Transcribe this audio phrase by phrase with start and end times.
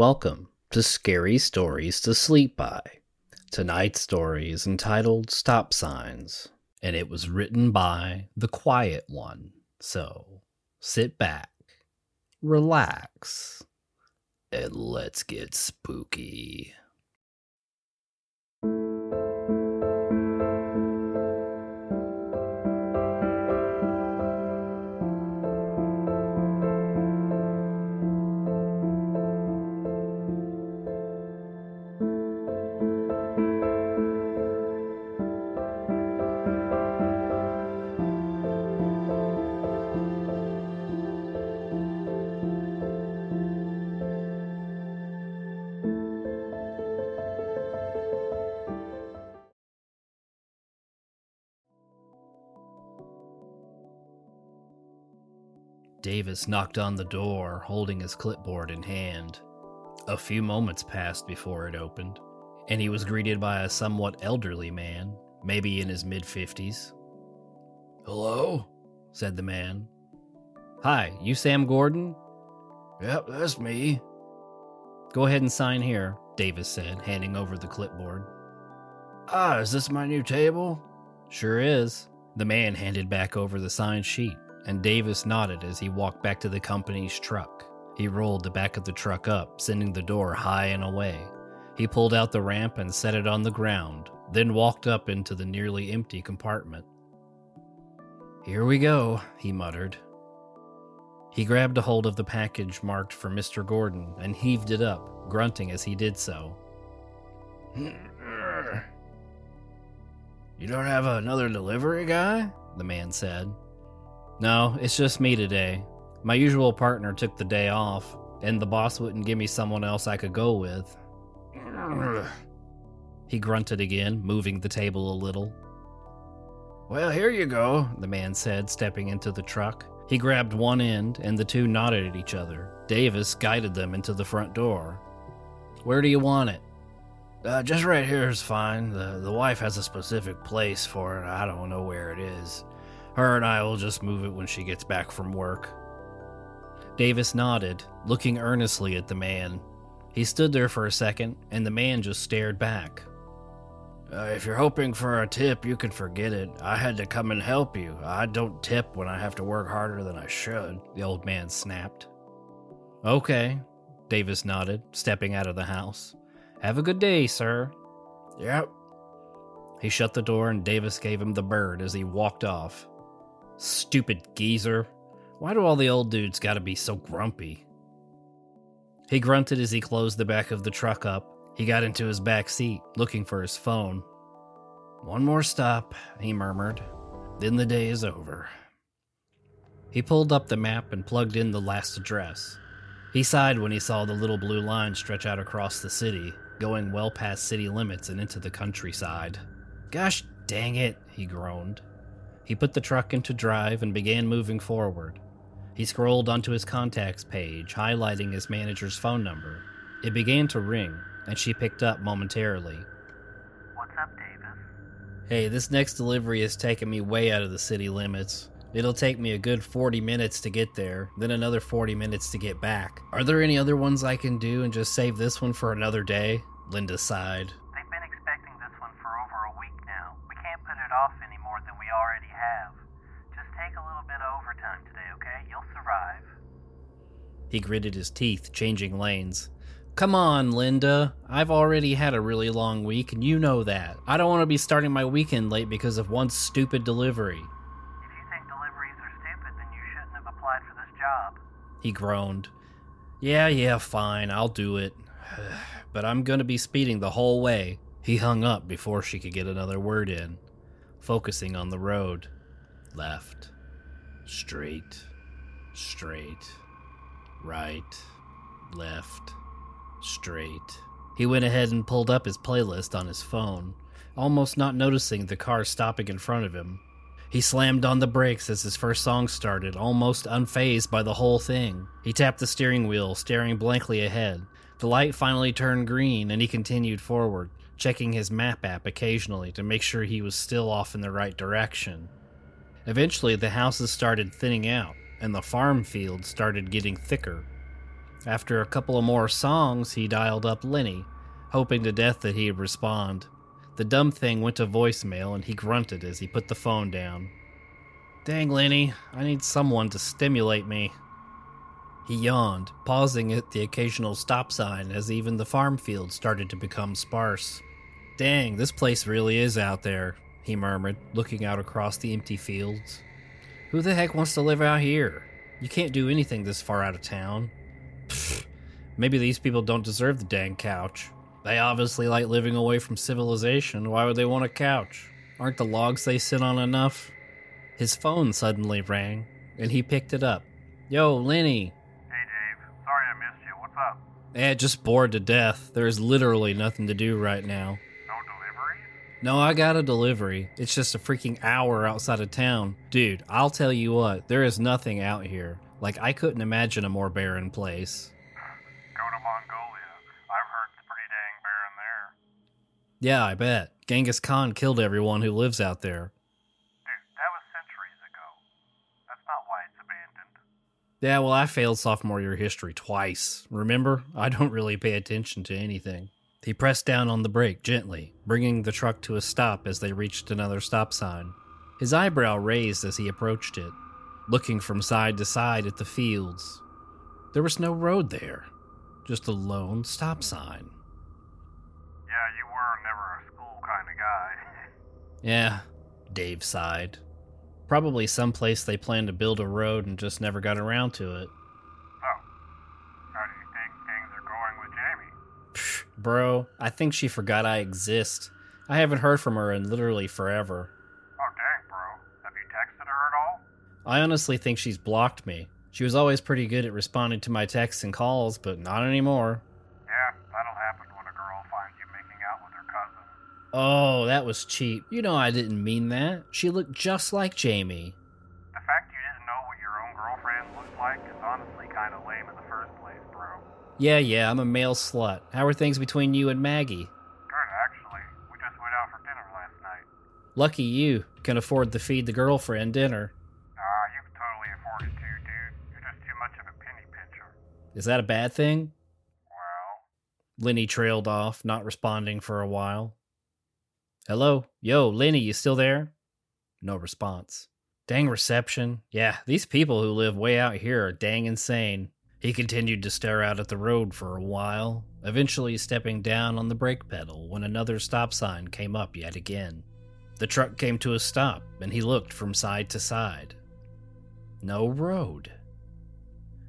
[0.00, 2.80] Welcome to Scary Stories to Sleep By.
[3.50, 6.48] Tonight's story is entitled Stop Signs,
[6.82, 9.52] and it was written by The Quiet One.
[9.78, 10.40] So
[10.80, 11.50] sit back,
[12.40, 13.62] relax,
[14.50, 16.72] and let's get spooky.
[56.02, 59.40] Davis knocked on the door, holding his clipboard in hand.
[60.08, 62.18] A few moments passed before it opened,
[62.68, 66.92] and he was greeted by a somewhat elderly man, maybe in his mid 50s.
[68.04, 68.66] Hello?
[69.12, 69.86] said the man.
[70.82, 72.14] Hi, you Sam Gordon?
[73.02, 74.00] Yep, that's me.
[75.12, 78.24] Go ahead and sign here, Davis said, handing over the clipboard.
[79.28, 80.80] Ah, is this my new table?
[81.28, 82.08] Sure is.
[82.36, 86.40] The man handed back over the signed sheet and Davis nodded as he walked back
[86.40, 87.66] to the company's truck.
[87.96, 91.20] He rolled the back of the truck up, sending the door high and away.
[91.76, 95.34] He pulled out the ramp and set it on the ground, then walked up into
[95.34, 96.84] the nearly empty compartment.
[98.44, 99.96] Here we go, he muttered.
[101.32, 103.64] He grabbed a hold of the package marked for Mr.
[103.64, 106.56] Gordon and heaved it up, grunting as he did so.
[110.60, 112.52] You don't have another delivery guy?
[112.76, 113.50] The man said.
[114.40, 115.84] No, it's just me today.
[116.22, 120.06] My usual partner took the day off, and the boss wouldn't give me someone else
[120.06, 120.96] I could go with.
[123.28, 125.52] He grunted again, moving the table a little.
[126.88, 129.84] Well, here you go, the man said, stepping into the truck.
[130.08, 132.72] He grabbed one end, and the two nodded at each other.
[132.88, 135.00] Davis guided them into the front door.
[135.84, 136.60] Where do you want it?
[137.44, 138.90] Uh, just right here is fine.
[138.90, 141.26] The, the wife has a specific place for it.
[141.26, 142.64] I don't know where it is.
[143.14, 145.68] Her and I will just move it when she gets back from work.
[146.96, 149.60] Davis nodded, looking earnestly at the man.
[150.12, 153.02] He stood there for a second, and the man just stared back.
[154.12, 156.50] Uh, if you're hoping for a tip, you can forget it.
[156.60, 157.96] I had to come and help you.
[158.02, 161.48] I don't tip when I have to work harder than I should, the old man
[161.48, 162.08] snapped.
[163.04, 163.60] Okay,
[164.08, 166.16] Davis nodded, stepping out of the house.
[166.60, 167.70] Have a good day, sir.
[168.38, 168.68] Yep.
[169.80, 172.86] He shut the door and Davis gave him the bird as he walked off.
[173.60, 174.88] Stupid geezer.
[175.38, 177.66] Why do all the old dudes gotta be so grumpy?
[179.10, 181.30] He grunted as he closed the back of the truck up.
[181.58, 184.02] He got into his back seat, looking for his phone.
[185.02, 186.82] One more stop, he murmured.
[187.38, 188.48] Then the day is over.
[189.90, 192.56] He pulled up the map and plugged in the last address.
[193.12, 196.92] He sighed when he saw the little blue line stretch out across the city, going
[196.92, 199.38] well past city limits and into the countryside.
[199.90, 201.82] Gosh dang it, he groaned.
[202.50, 205.20] He put the truck into drive and began moving forward.
[205.76, 209.62] He scrolled onto his contacts page, highlighting his manager's phone number.
[210.02, 210.92] It began to ring,
[211.28, 212.76] and she picked up momentarily.
[213.76, 214.58] What's up, Davis?
[215.28, 218.50] Hey, this next delivery is taking me way out of the city limits.
[218.74, 222.38] It'll take me a good 40 minutes to get there, then another 40 minutes to
[222.38, 223.00] get back.
[223.12, 226.02] Are there any other ones I can do and just save this one for another
[226.02, 226.42] day?
[226.72, 227.52] Linda sighed.
[237.50, 239.50] He gritted his teeth, changing lanes.
[239.96, 241.14] Come on, Linda.
[241.28, 243.96] I've already had a really long week, and you know that.
[244.06, 247.40] I don't want to be starting my weekend late because of one stupid delivery.
[247.40, 251.34] If you think deliveries are stupid, then you shouldn't have applied for this job.
[251.82, 252.48] He groaned.
[253.20, 254.94] Yeah, yeah, fine, I'll do it.
[255.92, 257.80] but I'm gonna be speeding the whole way.
[258.00, 260.38] He hung up before she could get another word in,
[261.00, 262.28] focusing on the road.
[262.94, 263.50] Left.
[264.24, 265.04] Straight.
[265.74, 266.59] Straight
[267.44, 268.02] right,
[268.74, 269.32] left,
[270.00, 270.78] straight.
[271.16, 273.74] He went ahead and pulled up his playlist on his phone,
[274.16, 276.80] almost not noticing the car stopping in front of him.
[277.28, 281.38] He slammed on the brakes as his first song started, almost unfazed by the whole
[281.38, 281.86] thing.
[282.02, 284.44] He tapped the steering wheel, staring blankly ahead.
[284.78, 289.62] The light finally turned green, and he continued forward, checking his map app occasionally to
[289.62, 292.08] make sure he was still off in the right direction.
[292.86, 297.44] Eventually, the houses started thinning out and the farm fields started getting thicker.
[298.26, 301.04] After a couple of more songs, he dialed up Lenny,
[301.50, 303.26] hoping to death that he'd respond.
[303.76, 307.30] The dumb thing went to voicemail and he grunted as he put the phone down.
[308.24, 310.92] Dang, Lenny, I need someone to stimulate me.
[312.06, 316.56] He yawned, pausing at the occasional stop sign as even the farm fields started to
[316.56, 317.62] become sparse.
[318.18, 323.00] Dang, this place really is out there, he murmured, looking out across the empty fields.
[323.70, 325.22] Who the heck wants to live out here?
[325.60, 327.52] You can't do anything this far out of town.
[328.08, 328.44] Pfft,
[328.96, 331.10] maybe these people don't deserve the dang couch.
[331.44, 333.88] They obviously like living away from civilization.
[333.88, 335.08] Why would they want a couch?
[335.38, 337.12] Aren't the logs they sit on enough?
[337.76, 339.26] His phone suddenly rang,
[339.56, 340.42] and he picked it up.
[340.88, 341.72] Yo, Lenny.
[342.08, 342.66] Hey, Dave.
[342.84, 343.52] Sorry I missed you.
[343.60, 343.98] What's up?
[344.34, 345.70] Eh, just bored to death.
[345.74, 347.78] There's literally nothing to do right now.
[349.22, 350.48] No I got a delivery.
[350.56, 352.76] It's just a freaking hour outside of town.
[352.90, 355.58] Dude, I'll tell you what, there is nothing out here.
[355.82, 358.10] Like, I couldn't imagine a more barren place.
[358.94, 359.90] Go to Mongolia.
[360.24, 363.10] I've heard it's pretty dang barren there.
[363.10, 363.72] Yeah, I bet.
[363.86, 366.12] Genghis Khan killed everyone who lives out there.
[366.84, 368.24] Dude, that was centuries ago.
[369.06, 370.36] That's not why it's abandoned.
[371.02, 373.46] Yeah, well, I failed sophomore year history twice.
[373.50, 374.02] Remember?
[374.16, 376.08] I don't really pay attention to anything.
[376.42, 379.92] He pressed down on the brake gently, bringing the truck to a stop as they
[379.92, 381.34] reached another stop sign.
[381.78, 383.70] His eyebrow raised as he approached it,
[384.28, 386.62] looking from side to side at the fields.
[387.34, 388.46] There was no road there,
[389.06, 390.68] just a lone stop sign.
[392.08, 394.30] Yeah, you were never a school kind of guy.
[395.22, 395.60] Yeah,
[396.14, 396.96] Dave sighed.
[397.68, 401.28] Probably someplace they planned to build a road and just never got around to it.
[401.28, 402.06] so,
[403.12, 405.12] how do you think things are going with Jamie?
[405.52, 408.30] Psh, bro, I think she forgot I exist.
[408.68, 410.70] I haven't heard from her in literally forever.
[411.18, 411.78] Oh, dang, bro.
[412.24, 413.40] Have you texted her at all?
[413.86, 415.48] I honestly think she's blocked me.
[415.72, 419.42] She was always pretty good at responding to my texts and calls, but not anymore.
[419.86, 423.02] Yeah, that'll happen when a girl finds you making out with her cousin.
[423.52, 424.84] Oh, that was cheap.
[424.90, 426.24] You know I didn't mean that.
[426.32, 427.94] She looked just like Jamie.
[428.54, 432.06] The fact you didn't know what your own girlfriend looked like is honestly kind of
[432.06, 433.38] lame in the first place, bro.
[433.80, 435.22] Yeah, yeah, I'm a male slut.
[435.32, 436.84] How are things between you and Maggie?
[436.84, 438.02] Good, actually.
[438.30, 439.86] We just went out for dinner last night.
[440.36, 443.14] Lucky you can afford to feed the girlfriend dinner.
[443.56, 443.62] Ah,
[443.94, 445.72] you can totally afford it too, dude.
[445.72, 447.24] You're just too much of a penny pincher.
[447.74, 448.72] Is that a bad thing?
[449.30, 452.92] Well, Lenny trailed off, not responding for a while.
[454.06, 454.44] Hello?
[454.60, 455.90] Yo, Lenny, you still there?
[456.60, 457.48] No response.
[457.86, 458.82] Dang reception.
[458.90, 461.88] Yeah, these people who live way out here are dang insane.
[462.20, 466.48] He continued to stare out at the road for a while, eventually stepping down on
[466.48, 469.62] the brake pedal when another stop sign came up yet again.
[470.18, 473.34] The truck came to a stop, and he looked from side to side.
[474.42, 475.32] No road.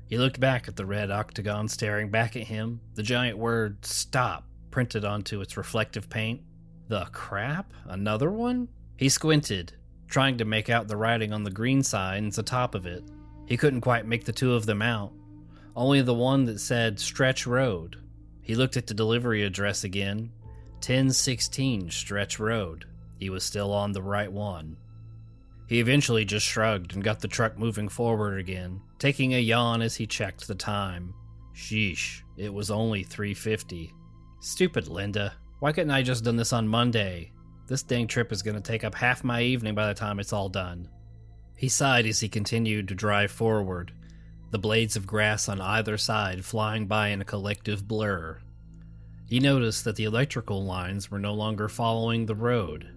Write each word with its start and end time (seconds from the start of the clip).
He 0.07 0.17
looked 0.17 0.41
back 0.41 0.67
at 0.67 0.75
the 0.75 0.85
red 0.85 1.09
octagon 1.09 1.69
staring 1.69 2.09
back 2.09 2.35
at 2.35 2.43
him, 2.43 2.81
the 2.95 3.03
giant 3.03 3.37
word 3.37 3.85
stop 3.85 4.45
printed 4.71 5.05
onto 5.05 5.39
its 5.39 5.55
reflective 5.55 6.09
paint. 6.09 6.41
The 6.89 7.05
crap? 7.13 7.73
Another 7.85 8.29
one? 8.29 8.67
He 8.97 9.07
squinted, 9.07 9.71
trying 10.09 10.37
to 10.39 10.45
make 10.45 10.69
out 10.69 10.89
the 10.89 10.97
writing 10.97 11.31
on 11.31 11.43
the 11.43 11.49
green 11.49 11.81
signs 11.81 12.37
atop 12.37 12.75
of 12.75 12.85
it. 12.85 13.05
He 13.45 13.55
couldn't 13.55 13.81
quite 13.81 14.05
make 14.05 14.25
the 14.25 14.33
two 14.33 14.53
of 14.53 14.65
them 14.65 14.81
out, 14.81 15.13
only 15.75 16.01
the 16.01 16.13
one 16.13 16.45
that 16.45 16.59
said 16.59 16.99
Stretch 16.99 17.47
Road. 17.47 17.97
He 18.41 18.55
looked 18.55 18.77
at 18.77 18.87
the 18.87 18.93
delivery 18.93 19.43
address 19.43 19.83
again 19.83 20.31
1016 20.75 21.91
Stretch 21.91 22.39
Road. 22.39 22.85
He 23.19 23.29
was 23.29 23.43
still 23.43 23.71
on 23.71 23.91
the 23.91 24.01
right 24.01 24.31
one. 24.31 24.77
He 25.67 25.79
eventually 25.79 26.25
just 26.25 26.45
shrugged 26.45 26.93
and 26.93 27.03
got 27.03 27.19
the 27.19 27.27
truck 27.27 27.57
moving 27.57 27.87
forward 27.87 28.39
again, 28.39 28.81
taking 28.99 29.33
a 29.33 29.39
yawn 29.39 29.81
as 29.81 29.95
he 29.95 30.05
checked 30.05 30.47
the 30.47 30.55
time. 30.55 31.13
Sheesh, 31.55 32.21
it 32.35 32.53
was 32.53 32.71
only 32.71 33.03
350. 33.03 33.93
Stupid 34.41 34.87
Linda. 34.87 35.33
Why 35.59 35.71
couldn't 35.71 35.91
I 35.91 36.01
just 36.01 36.23
done 36.23 36.35
this 36.35 36.51
on 36.51 36.67
Monday? 36.67 37.31
This 37.67 37.83
dang 37.83 38.07
trip 38.07 38.31
is 38.31 38.41
going 38.41 38.55
to 38.55 38.61
take 38.61 38.83
up 38.83 38.95
half 38.95 39.23
my 39.23 39.41
evening 39.43 39.75
by 39.75 39.87
the 39.87 39.93
time 39.93 40.19
it's 40.19 40.33
all 40.33 40.49
done. 40.49 40.89
He 41.55 41.69
sighed 41.69 42.07
as 42.07 42.19
he 42.19 42.27
continued 42.27 42.87
to 42.87 42.95
drive 42.95 43.31
forward, 43.31 43.93
the 44.51 44.59
blades 44.59 44.97
of 44.97 45.07
grass 45.07 45.47
on 45.47 45.61
either 45.61 45.97
side 45.97 46.43
flying 46.43 46.85
by 46.85 47.07
in 47.07 47.21
a 47.21 47.25
collective 47.25 47.87
blur. 47.87 48.37
He 49.25 49.39
noticed 49.39 49.85
that 49.85 49.95
the 49.95 50.03
electrical 50.03 50.63
lines 50.63 51.09
were 51.09 51.19
no 51.19 51.33
longer 51.33 51.69
following 51.69 52.25
the 52.25 52.35
road. 52.35 52.89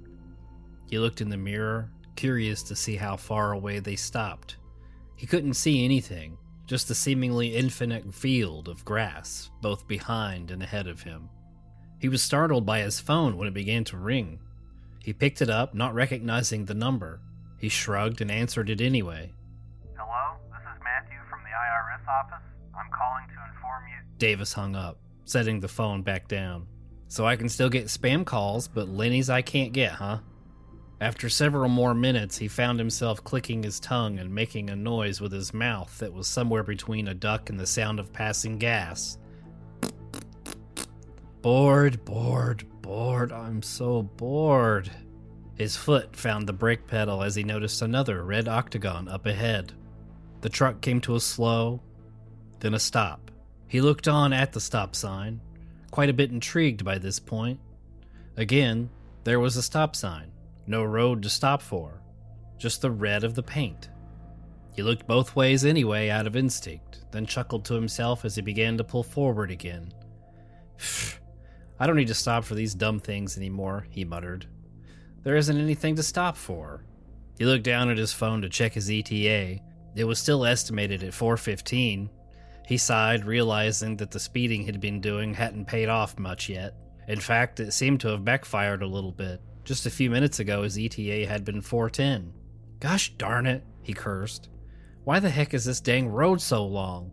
He 0.90 0.98
looked 0.98 1.20
in 1.20 1.30
the 1.30 1.36
mirror, 1.36 1.90
curious 2.16 2.62
to 2.64 2.76
see 2.76 2.96
how 2.96 3.16
far 3.16 3.52
away 3.52 3.78
they 3.78 3.94
stopped. 3.94 4.56
He 5.14 5.28
couldn't 5.28 5.54
see 5.54 5.84
anything, 5.84 6.36
just 6.66 6.90
a 6.90 6.94
seemingly 6.94 7.54
infinite 7.54 8.12
field 8.12 8.68
of 8.68 8.84
grass, 8.84 9.50
both 9.62 9.86
behind 9.86 10.50
and 10.50 10.60
ahead 10.60 10.88
of 10.88 11.02
him. 11.02 11.28
He 12.00 12.08
was 12.08 12.22
startled 12.22 12.66
by 12.66 12.80
his 12.80 12.98
phone 12.98 13.36
when 13.36 13.46
it 13.46 13.54
began 13.54 13.84
to 13.84 13.96
ring. 13.96 14.40
He 14.98 15.12
picked 15.12 15.40
it 15.40 15.50
up, 15.50 15.72
not 15.72 15.94
recognizing 15.94 16.64
the 16.64 16.74
number. 16.74 17.20
He 17.58 17.68
shrugged 17.68 18.20
and 18.20 18.30
answered 18.30 18.70
it 18.70 18.80
anyway. 18.80 19.32
Office. 22.08 22.44
I'm 22.76 22.90
calling 22.90 23.24
to 23.28 23.54
inform 23.54 23.84
you. 23.88 24.18
Davis 24.18 24.52
hung 24.52 24.74
up, 24.74 24.98
setting 25.24 25.60
the 25.60 25.68
phone 25.68 26.02
back 26.02 26.28
down. 26.28 26.66
So 27.08 27.26
I 27.26 27.36
can 27.36 27.48
still 27.48 27.68
get 27.68 27.86
spam 27.86 28.24
calls, 28.24 28.66
but 28.66 28.88
Lenny's 28.88 29.30
I 29.30 29.42
can't 29.42 29.72
get, 29.72 29.92
huh? 29.92 30.18
After 31.00 31.28
several 31.28 31.68
more 31.68 31.94
minutes, 31.94 32.38
he 32.38 32.48
found 32.48 32.78
himself 32.78 33.22
clicking 33.22 33.62
his 33.62 33.78
tongue 33.78 34.18
and 34.18 34.34
making 34.34 34.70
a 34.70 34.76
noise 34.76 35.20
with 35.20 35.32
his 35.32 35.52
mouth 35.52 35.96
that 35.98 36.12
was 36.12 36.26
somewhere 36.26 36.62
between 36.62 37.08
a 37.08 37.14
duck 37.14 37.50
and 37.50 37.58
the 37.58 37.66
sound 37.66 38.00
of 38.00 38.12
passing 38.12 38.58
gas. 38.58 39.18
Bored, 41.42 42.04
bored, 42.04 42.64
bored. 42.80 43.32
I'm 43.32 43.60
so 43.60 44.02
bored. 44.02 44.90
His 45.56 45.76
foot 45.76 46.16
found 46.16 46.46
the 46.46 46.52
brake 46.52 46.86
pedal 46.86 47.22
as 47.22 47.34
he 47.34 47.44
noticed 47.44 47.82
another 47.82 48.24
red 48.24 48.48
octagon 48.48 49.08
up 49.08 49.26
ahead. 49.26 49.72
The 50.40 50.48
truck 50.48 50.80
came 50.80 51.00
to 51.02 51.16
a 51.16 51.20
slow, 51.20 51.82
then 52.64 52.72
a 52.72 52.78
stop. 52.78 53.30
He 53.68 53.82
looked 53.82 54.08
on 54.08 54.32
at 54.32 54.52
the 54.52 54.60
stop 54.60 54.96
sign, 54.96 55.38
quite 55.90 56.08
a 56.08 56.14
bit 56.14 56.30
intrigued 56.30 56.82
by 56.82 56.96
this 56.96 57.18
point. 57.20 57.60
Again, 58.38 58.88
there 59.22 59.38
was 59.38 59.58
a 59.58 59.62
stop 59.62 59.94
sign, 59.94 60.32
no 60.66 60.82
road 60.82 61.22
to 61.24 61.28
stop 61.28 61.60
for, 61.60 62.00
just 62.56 62.80
the 62.80 62.90
red 62.90 63.22
of 63.22 63.34
the 63.34 63.42
paint. 63.42 63.90
He 64.74 64.82
looked 64.82 65.06
both 65.06 65.36
ways 65.36 65.66
anyway 65.66 66.08
out 66.08 66.26
of 66.26 66.36
instinct, 66.36 67.04
then 67.10 67.26
chuckled 67.26 67.66
to 67.66 67.74
himself 67.74 68.24
as 68.24 68.34
he 68.34 68.40
began 68.40 68.78
to 68.78 68.84
pull 68.84 69.02
forward 69.02 69.50
again. 69.50 69.92
I 71.78 71.86
don't 71.86 71.96
need 71.96 72.08
to 72.08 72.14
stop 72.14 72.44
for 72.44 72.54
these 72.54 72.74
dumb 72.74 72.98
things 72.98 73.36
anymore, 73.36 73.86
he 73.90 74.06
muttered. 74.06 74.46
There 75.22 75.36
isn't 75.36 75.60
anything 75.60 75.96
to 75.96 76.02
stop 76.02 76.34
for. 76.34 76.82
He 77.36 77.44
looked 77.44 77.64
down 77.64 77.90
at 77.90 77.98
his 77.98 78.14
phone 78.14 78.40
to 78.40 78.48
check 78.48 78.72
his 78.72 78.88
ETA. 78.88 79.60
It 79.94 80.04
was 80.04 80.18
still 80.18 80.46
estimated 80.46 81.02
at 81.02 81.12
415. 81.12 82.08
He 82.66 82.78
sighed, 82.78 83.24
realizing 83.24 83.96
that 83.98 84.10
the 84.10 84.20
speeding 84.20 84.64
he'd 84.64 84.80
been 84.80 85.00
doing 85.00 85.34
hadn't 85.34 85.66
paid 85.66 85.88
off 85.88 86.18
much 86.18 86.48
yet. 86.48 86.74
In 87.08 87.20
fact, 87.20 87.60
it 87.60 87.72
seemed 87.72 88.00
to 88.00 88.08
have 88.08 88.24
backfired 88.24 88.82
a 88.82 88.86
little 88.86 89.12
bit. 89.12 89.40
Just 89.64 89.86
a 89.86 89.90
few 89.90 90.10
minutes 90.10 90.38
ago, 90.40 90.62
his 90.62 90.78
ETA 90.78 91.26
had 91.26 91.44
been 91.44 91.60
410. 91.60 92.32
Gosh 92.80 93.14
darn 93.16 93.46
it, 93.46 93.64
he 93.82 93.92
cursed. 93.92 94.48
Why 95.04 95.20
the 95.20 95.30
heck 95.30 95.52
is 95.52 95.66
this 95.66 95.80
dang 95.80 96.08
road 96.08 96.40
so 96.40 96.64
long? 96.64 97.12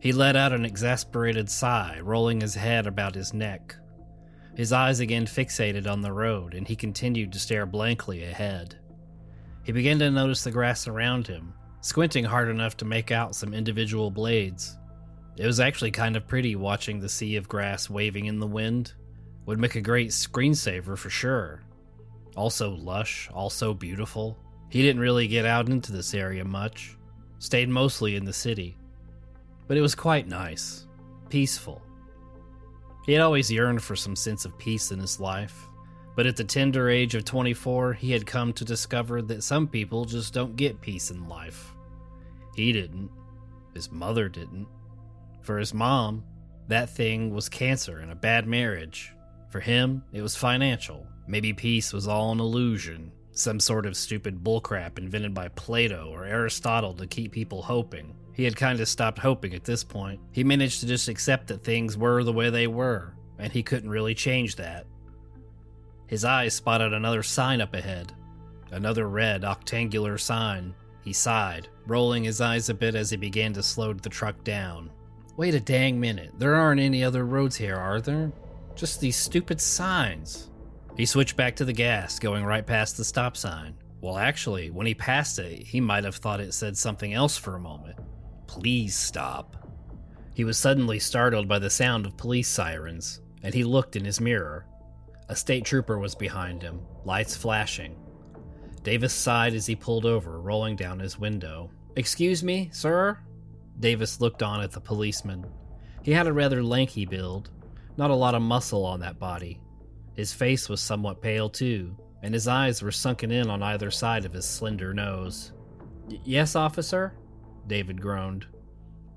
He 0.00 0.12
let 0.12 0.36
out 0.36 0.52
an 0.52 0.64
exasperated 0.64 1.50
sigh, 1.50 2.00
rolling 2.02 2.40
his 2.40 2.54
head 2.54 2.86
about 2.86 3.14
his 3.14 3.32
neck. 3.32 3.76
His 4.54 4.72
eyes 4.72 5.00
again 5.00 5.26
fixated 5.26 5.86
on 5.86 6.02
the 6.02 6.12
road, 6.12 6.54
and 6.54 6.66
he 6.66 6.76
continued 6.76 7.32
to 7.32 7.38
stare 7.38 7.66
blankly 7.66 8.24
ahead. 8.24 8.78
He 9.62 9.72
began 9.72 9.98
to 10.00 10.10
notice 10.10 10.44
the 10.44 10.50
grass 10.50 10.88
around 10.88 11.26
him, 11.26 11.54
squinting 11.80 12.24
hard 12.24 12.48
enough 12.48 12.76
to 12.78 12.84
make 12.84 13.10
out 13.10 13.34
some 13.34 13.54
individual 13.54 14.10
blades. 14.10 14.76
It 15.36 15.46
was 15.46 15.60
actually 15.60 15.90
kind 15.90 16.16
of 16.16 16.26
pretty 16.26 16.56
watching 16.56 17.00
the 17.00 17.08
sea 17.08 17.36
of 17.36 17.48
grass 17.48 17.88
waving 17.88 18.26
in 18.26 18.40
the 18.40 18.46
wind. 18.46 18.92
Would 19.46 19.58
make 19.58 19.74
a 19.74 19.80
great 19.80 20.10
screensaver 20.10 20.96
for 20.96 21.10
sure. 21.10 21.62
Also 22.36 22.70
lush, 22.70 23.28
also 23.32 23.74
beautiful. 23.74 24.38
He 24.68 24.82
didn't 24.82 25.00
really 25.00 25.26
get 25.26 25.44
out 25.44 25.68
into 25.68 25.92
this 25.92 26.14
area 26.14 26.44
much, 26.44 26.96
stayed 27.38 27.68
mostly 27.68 28.16
in 28.16 28.24
the 28.24 28.32
city. 28.32 28.76
But 29.66 29.76
it 29.76 29.82
was 29.82 29.94
quite 29.94 30.28
nice, 30.28 30.86
peaceful. 31.28 31.82
He 33.06 33.12
had 33.12 33.22
always 33.22 33.50
yearned 33.50 33.82
for 33.82 33.96
some 33.96 34.14
sense 34.14 34.44
of 34.44 34.58
peace 34.58 34.92
in 34.92 35.00
his 35.00 35.18
life, 35.18 35.66
but 36.14 36.26
at 36.26 36.36
the 36.36 36.44
tender 36.44 36.88
age 36.88 37.14
of 37.14 37.24
24, 37.24 37.94
he 37.94 38.12
had 38.12 38.26
come 38.26 38.52
to 38.52 38.64
discover 38.64 39.22
that 39.22 39.42
some 39.42 39.66
people 39.66 40.04
just 40.04 40.34
don't 40.34 40.56
get 40.56 40.80
peace 40.80 41.10
in 41.10 41.28
life. 41.28 41.74
He 42.54 42.72
didn't. 42.72 43.10
His 43.74 43.90
mother 43.90 44.28
didn't. 44.28 44.68
For 45.42 45.58
his 45.58 45.74
mom, 45.74 46.24
that 46.68 46.90
thing 46.90 47.34
was 47.34 47.48
cancer 47.48 47.98
and 47.98 48.12
a 48.12 48.16
bad 48.16 48.46
marriage. 48.46 49.12
For 49.48 49.60
him, 49.60 50.04
it 50.12 50.22
was 50.22 50.36
financial. 50.36 51.06
Maybe 51.26 51.52
peace 51.52 51.92
was 51.92 52.06
all 52.06 52.32
an 52.32 52.40
illusion, 52.40 53.12
some 53.32 53.58
sort 53.58 53.86
of 53.86 53.96
stupid 53.96 54.44
bullcrap 54.44 54.98
invented 54.98 55.34
by 55.34 55.48
Plato 55.48 56.10
or 56.12 56.24
Aristotle 56.24 56.94
to 56.94 57.06
keep 57.06 57.32
people 57.32 57.62
hoping. 57.62 58.14
He 58.34 58.44
had 58.44 58.56
kind 58.56 58.80
of 58.80 58.88
stopped 58.88 59.18
hoping 59.18 59.54
at 59.54 59.64
this 59.64 59.84
point. 59.84 60.20
He 60.32 60.44
managed 60.44 60.80
to 60.80 60.86
just 60.86 61.08
accept 61.08 61.48
that 61.48 61.62
things 61.62 61.96
were 61.96 62.22
the 62.22 62.32
way 62.32 62.50
they 62.50 62.66
were, 62.66 63.14
and 63.38 63.52
he 63.52 63.62
couldn't 63.62 63.90
really 63.90 64.14
change 64.14 64.56
that. 64.56 64.86
His 66.06 66.24
eyes 66.24 66.54
spotted 66.54 66.92
another 66.92 67.22
sign 67.22 67.60
up 67.60 67.74
ahead. 67.74 68.12
Another 68.70 69.08
red, 69.08 69.42
octangular 69.42 70.18
sign. 70.18 70.74
He 71.02 71.12
sighed, 71.12 71.68
rolling 71.86 72.24
his 72.24 72.40
eyes 72.40 72.68
a 72.68 72.74
bit 72.74 72.94
as 72.94 73.10
he 73.10 73.16
began 73.16 73.52
to 73.54 73.62
slow 73.62 73.92
the 73.92 74.08
truck 74.08 74.42
down. 74.44 74.90
Wait 75.36 75.54
a 75.54 75.60
dang 75.60 75.98
minute. 75.98 76.32
There 76.38 76.54
aren't 76.54 76.80
any 76.80 77.02
other 77.02 77.24
roads 77.24 77.56
here, 77.56 77.76
are 77.76 78.00
there? 78.00 78.32
Just 78.74 79.00
these 79.00 79.16
stupid 79.16 79.60
signs. 79.60 80.50
He 80.96 81.06
switched 81.06 81.36
back 81.36 81.56
to 81.56 81.64
the 81.64 81.72
gas, 81.72 82.18
going 82.18 82.44
right 82.44 82.66
past 82.66 82.96
the 82.96 83.04
stop 83.04 83.36
sign. 83.36 83.74
Well, 84.00 84.18
actually, 84.18 84.70
when 84.70 84.86
he 84.86 84.94
passed 84.94 85.38
it, 85.38 85.62
he 85.62 85.80
might 85.80 86.04
have 86.04 86.16
thought 86.16 86.40
it 86.40 86.54
said 86.54 86.76
something 86.76 87.12
else 87.12 87.36
for 87.36 87.56
a 87.56 87.60
moment. 87.60 87.98
Please 88.46 88.96
stop. 88.96 89.56
He 90.34 90.44
was 90.44 90.58
suddenly 90.58 90.98
startled 90.98 91.48
by 91.48 91.58
the 91.58 91.70
sound 91.70 92.06
of 92.06 92.16
police 92.16 92.48
sirens, 92.48 93.20
and 93.42 93.52
he 93.52 93.64
looked 93.64 93.96
in 93.96 94.04
his 94.04 94.20
mirror. 94.20 94.66
A 95.28 95.36
state 95.36 95.64
trooper 95.64 95.98
was 95.98 96.14
behind 96.14 96.62
him, 96.62 96.80
lights 97.04 97.36
flashing. 97.36 97.96
Davis 98.82 99.12
sighed 99.12 99.54
as 99.54 99.66
he 99.66 99.76
pulled 99.76 100.06
over, 100.06 100.40
rolling 100.40 100.76
down 100.76 100.98
his 100.98 101.18
window. 101.18 101.70
Excuse 101.96 102.42
me, 102.42 102.70
sir? 102.72 103.18
Davis 103.80 104.20
looked 104.20 104.42
on 104.42 104.60
at 104.60 104.72
the 104.72 104.80
policeman. 104.80 105.46
He 106.02 106.12
had 106.12 106.26
a 106.26 106.32
rather 106.32 106.62
lanky 106.62 107.06
build, 107.06 107.50
not 107.96 108.10
a 108.10 108.14
lot 108.14 108.34
of 108.34 108.42
muscle 108.42 108.84
on 108.84 109.00
that 109.00 109.18
body. 109.18 109.60
His 110.14 110.32
face 110.32 110.68
was 110.68 110.80
somewhat 110.80 111.22
pale, 111.22 111.48
too, 111.48 111.96
and 112.22 112.34
his 112.34 112.46
eyes 112.46 112.82
were 112.82 112.92
sunken 112.92 113.30
in 113.30 113.48
on 113.48 113.62
either 113.62 113.90
side 113.90 114.24
of 114.24 114.32
his 114.32 114.44
slender 114.44 114.92
nose. 114.92 115.52
yes, 116.24 116.56
officer? 116.56 117.14
David 117.66 118.00
groaned. 118.00 118.46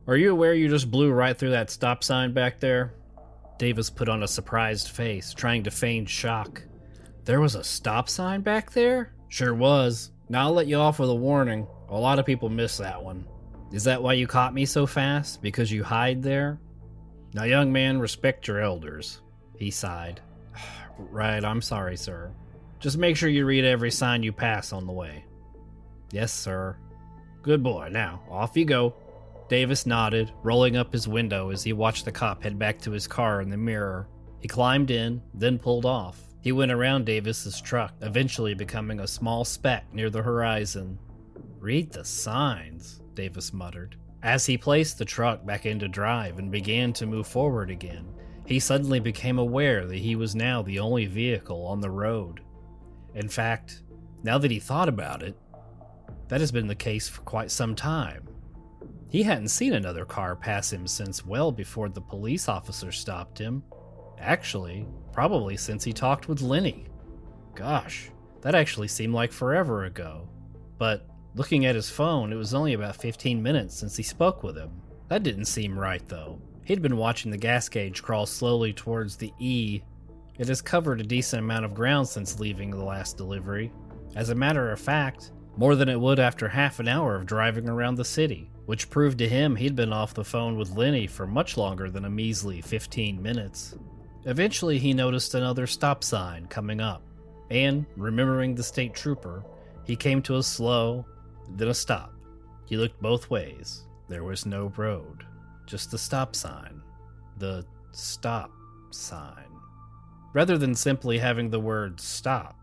Are 0.07 0.17
you 0.17 0.31
aware 0.31 0.53
you 0.53 0.69
just 0.69 0.91
blew 0.91 1.11
right 1.11 1.37
through 1.37 1.51
that 1.51 1.69
stop 1.69 2.03
sign 2.03 2.33
back 2.33 2.59
there? 2.59 2.93
Davis 3.57 3.89
put 3.89 4.09
on 4.09 4.23
a 4.23 4.27
surprised 4.27 4.89
face, 4.89 5.33
trying 5.33 5.63
to 5.63 5.71
feign 5.71 6.05
shock. 6.05 6.61
There 7.25 7.39
was 7.39 7.55
a 7.55 7.63
stop 7.63 8.09
sign 8.09 8.41
back 8.41 8.71
there? 8.71 9.13
Sure 9.29 9.53
was. 9.53 10.11
Now 10.29 10.47
I'll 10.47 10.53
let 10.53 10.67
you 10.67 10.75
off 10.77 10.99
with 10.99 11.09
a 11.09 11.15
warning. 11.15 11.67
A 11.89 11.97
lot 11.97 12.19
of 12.19 12.25
people 12.25 12.49
miss 12.49 12.77
that 12.77 13.01
one. 13.01 13.25
Is 13.73 13.83
that 13.85 14.03
why 14.03 14.13
you 14.13 14.27
caught 14.27 14.53
me 14.53 14.67
so 14.67 14.85
fast? 14.85 15.41
Because 15.41 15.71
you 15.71 15.83
hide 15.83 16.21
there? 16.21 16.59
Now, 17.33 17.45
young 17.45 17.73
man, 17.73 17.99
respect 17.99 18.47
your 18.47 18.61
elders. 18.61 19.21
He 19.57 19.71
sighed. 19.71 20.21
right, 20.99 21.43
I'm 21.43 21.61
sorry, 21.61 21.97
sir. 21.97 22.31
Just 22.79 22.99
make 22.99 23.17
sure 23.17 23.29
you 23.29 23.47
read 23.47 23.65
every 23.65 23.89
sign 23.89 24.21
you 24.21 24.31
pass 24.31 24.73
on 24.73 24.85
the 24.85 24.93
way. 24.93 25.25
Yes, 26.11 26.31
sir. 26.31 26.77
Good 27.41 27.63
boy. 27.63 27.89
Now, 27.91 28.21
off 28.29 28.55
you 28.55 28.63
go. 28.63 28.93
Davis 29.49 29.87
nodded, 29.87 30.31
rolling 30.43 30.77
up 30.77 30.93
his 30.93 31.07
window 31.07 31.49
as 31.49 31.63
he 31.63 31.73
watched 31.73 32.05
the 32.05 32.11
cop 32.11 32.43
head 32.43 32.59
back 32.59 32.79
to 32.81 32.91
his 32.91 33.07
car 33.07 33.41
in 33.41 33.49
the 33.49 33.57
mirror. 33.57 34.07
He 34.39 34.47
climbed 34.47 34.91
in, 34.91 35.19
then 35.33 35.57
pulled 35.57 35.85
off. 35.85 36.21
He 36.41 36.51
went 36.51 36.71
around 36.71 37.07
Davis's 37.07 37.59
truck, 37.59 37.95
eventually 38.01 38.53
becoming 38.53 38.99
a 38.99 39.07
small 39.07 39.43
speck 39.43 39.91
near 39.91 40.11
the 40.11 40.21
horizon. 40.21 40.99
Read 41.59 41.91
the 41.91 42.05
signs, 42.05 43.01
Davis 43.15 43.53
muttered. 43.53 43.95
As 44.21 44.45
he 44.45 44.57
placed 44.57 44.97
the 44.97 45.05
truck 45.05 45.45
back 45.45 45.65
into 45.65 45.87
drive 45.87 46.39
and 46.39 46.51
began 46.51 46.93
to 46.93 47.05
move 47.05 47.27
forward 47.27 47.69
again, 47.69 48.07
he 48.45 48.59
suddenly 48.59 48.99
became 48.99 49.39
aware 49.39 49.85
that 49.85 49.99
he 49.99 50.15
was 50.15 50.35
now 50.35 50.61
the 50.61 50.79
only 50.79 51.05
vehicle 51.05 51.65
on 51.65 51.81
the 51.81 51.89
road. 51.89 52.41
In 53.15 53.29
fact, 53.29 53.81
now 54.23 54.37
that 54.37 54.51
he 54.51 54.59
thought 54.59 54.89
about 54.89 55.23
it, 55.23 55.37
that 56.29 56.39
has 56.39 56.51
been 56.51 56.67
the 56.67 56.75
case 56.75 57.07
for 57.07 57.21
quite 57.21 57.51
some 57.51 57.75
time. 57.75 58.27
He 59.09 59.23
hadn't 59.23 59.49
seen 59.49 59.73
another 59.73 60.05
car 60.05 60.35
pass 60.35 60.73
him 60.73 60.87
since 60.87 61.25
well 61.25 61.51
before 61.51 61.89
the 61.89 62.01
police 62.01 62.49
officer 62.49 62.91
stopped 62.91 63.37
him. 63.37 63.63
Actually, 64.19 64.87
probably 65.11 65.55
since 65.57 65.83
he 65.83 65.93
talked 65.93 66.27
with 66.27 66.41
Lenny. 66.41 66.85
Gosh, 67.53 68.09
that 68.41 68.55
actually 68.55 68.87
seemed 68.87 69.13
like 69.13 69.31
forever 69.31 69.83
ago. 69.83 70.27
But 70.79 71.07
looking 71.35 71.65
at 71.65 71.75
his 71.75 71.89
phone, 71.89 72.31
it 72.31 72.37
was 72.37 72.53
only 72.53 72.73
about 72.73 72.95
15 72.95 73.41
minutes 73.41 73.75
since 73.75 73.95
he 73.95 74.03
spoke 74.03 74.43
with 74.43 74.57
him. 74.57 74.71
That 75.09 75.23
didn't 75.23 75.45
seem 75.45 75.77
right, 75.77 76.07
though. 76.07 76.39
He'd 76.65 76.81
been 76.81 76.97
watching 76.97 77.31
the 77.31 77.37
gas 77.37 77.67
gauge 77.69 78.01
crawl 78.01 78.25
slowly 78.25 78.73
towards 78.73 79.15
the 79.15 79.33
E. 79.39 79.81
It 80.37 80.47
has 80.47 80.61
covered 80.61 81.01
a 81.01 81.03
decent 81.03 81.41
amount 81.41 81.65
of 81.65 81.73
ground 81.73 82.07
since 82.07 82.39
leaving 82.39 82.71
the 82.71 82.83
last 82.83 83.17
delivery. 83.17 83.71
As 84.15 84.29
a 84.29 84.35
matter 84.35 84.71
of 84.71 84.79
fact, 84.79 85.31
more 85.57 85.75
than 85.75 85.89
it 85.89 85.99
would 85.99 86.19
after 86.19 86.47
half 86.47 86.79
an 86.79 86.87
hour 86.87 87.15
of 87.15 87.25
driving 87.25 87.69
around 87.69 87.95
the 87.95 88.05
city, 88.05 88.49
which 88.65 88.89
proved 88.89 89.17
to 89.19 89.27
him 89.27 89.55
he'd 89.55 89.75
been 89.75 89.93
off 89.93 90.13
the 90.13 90.23
phone 90.23 90.57
with 90.57 90.75
Lenny 90.75 91.05
for 91.05 91.27
much 91.27 91.57
longer 91.57 91.89
than 91.89 92.05
a 92.05 92.09
measly 92.09 92.61
15 92.61 93.21
minutes. 93.21 93.75
Eventually, 94.25 94.79
he 94.79 94.93
noticed 94.93 95.35
another 95.35 95.67
stop 95.67 96.03
sign 96.03 96.45
coming 96.47 96.79
up, 96.79 97.03
and, 97.51 97.85
remembering 97.97 98.55
the 98.55 98.63
state 98.63 98.93
trooper, 98.93 99.43
he 99.83 99.95
came 99.95 100.21
to 100.21 100.37
a 100.37 100.43
slow, 100.43 101.05
then 101.55 101.69
a 101.69 101.73
stop. 101.73 102.13
He 102.65 102.77
looked 102.77 103.01
both 103.01 103.29
ways. 103.29 103.83
There 104.09 104.23
was 104.23 104.45
no 104.45 104.71
road, 104.75 105.25
just 105.65 105.91
the 105.91 105.97
stop 105.97 106.35
sign. 106.35 106.81
The 107.37 107.65
stop 107.91 108.51
sign. 108.91 109.47
Rather 110.33 110.57
than 110.57 110.75
simply 110.75 111.17
having 111.17 111.49
the 111.49 111.59
word 111.59 111.99
stop, 111.99 112.59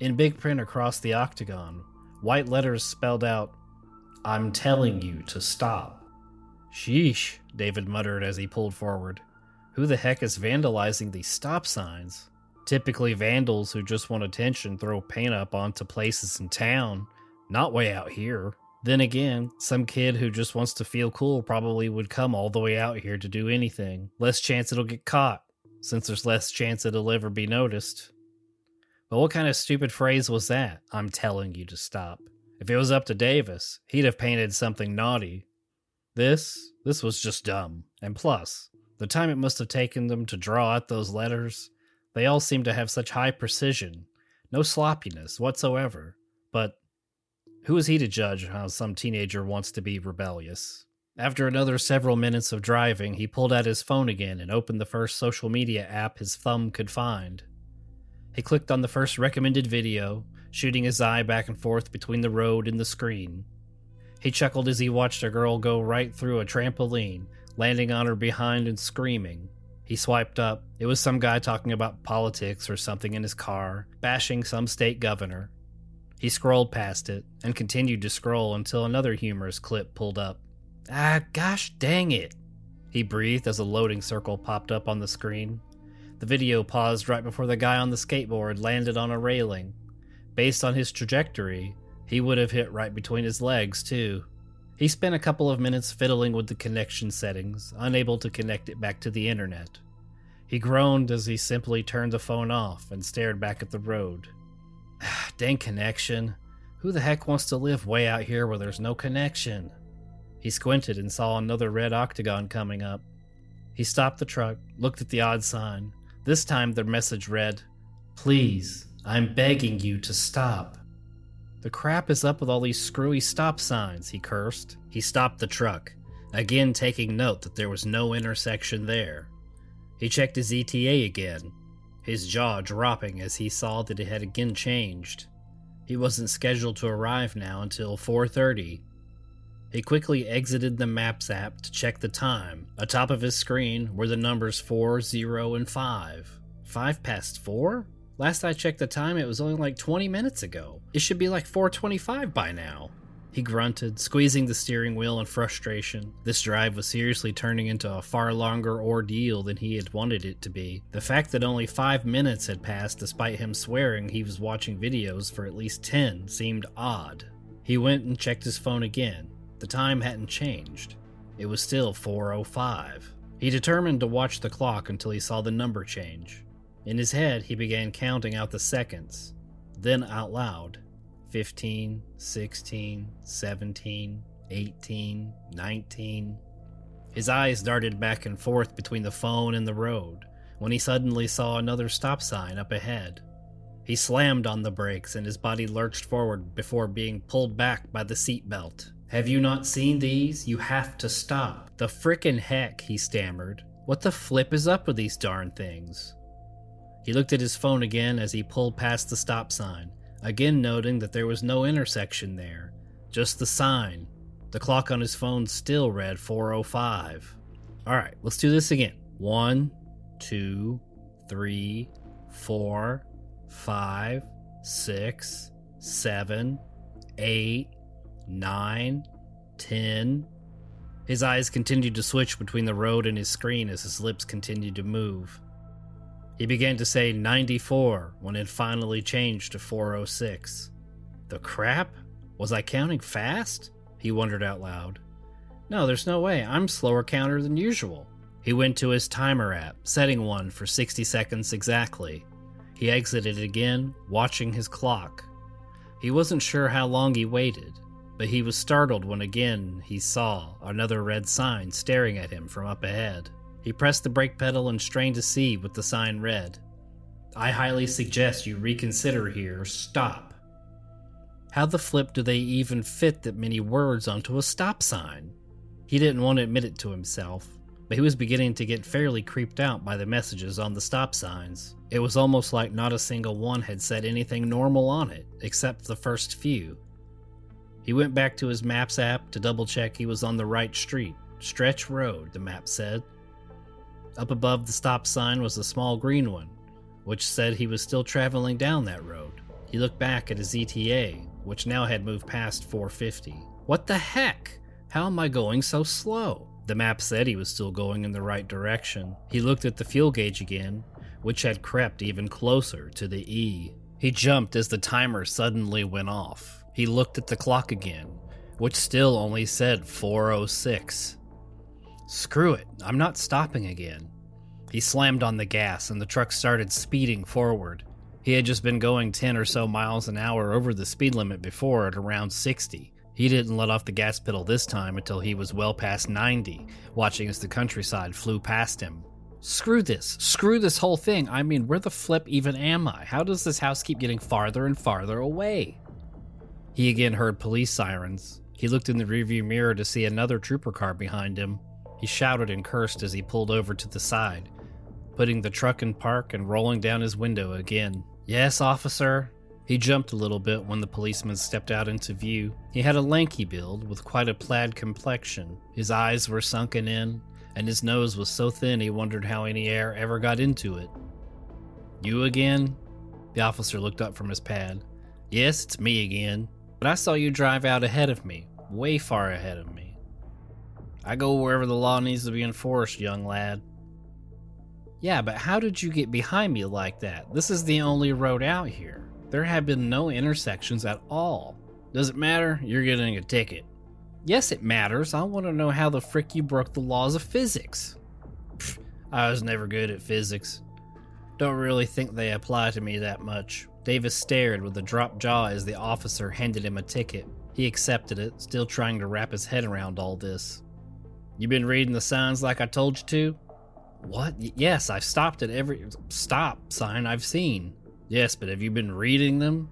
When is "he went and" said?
167.62-168.18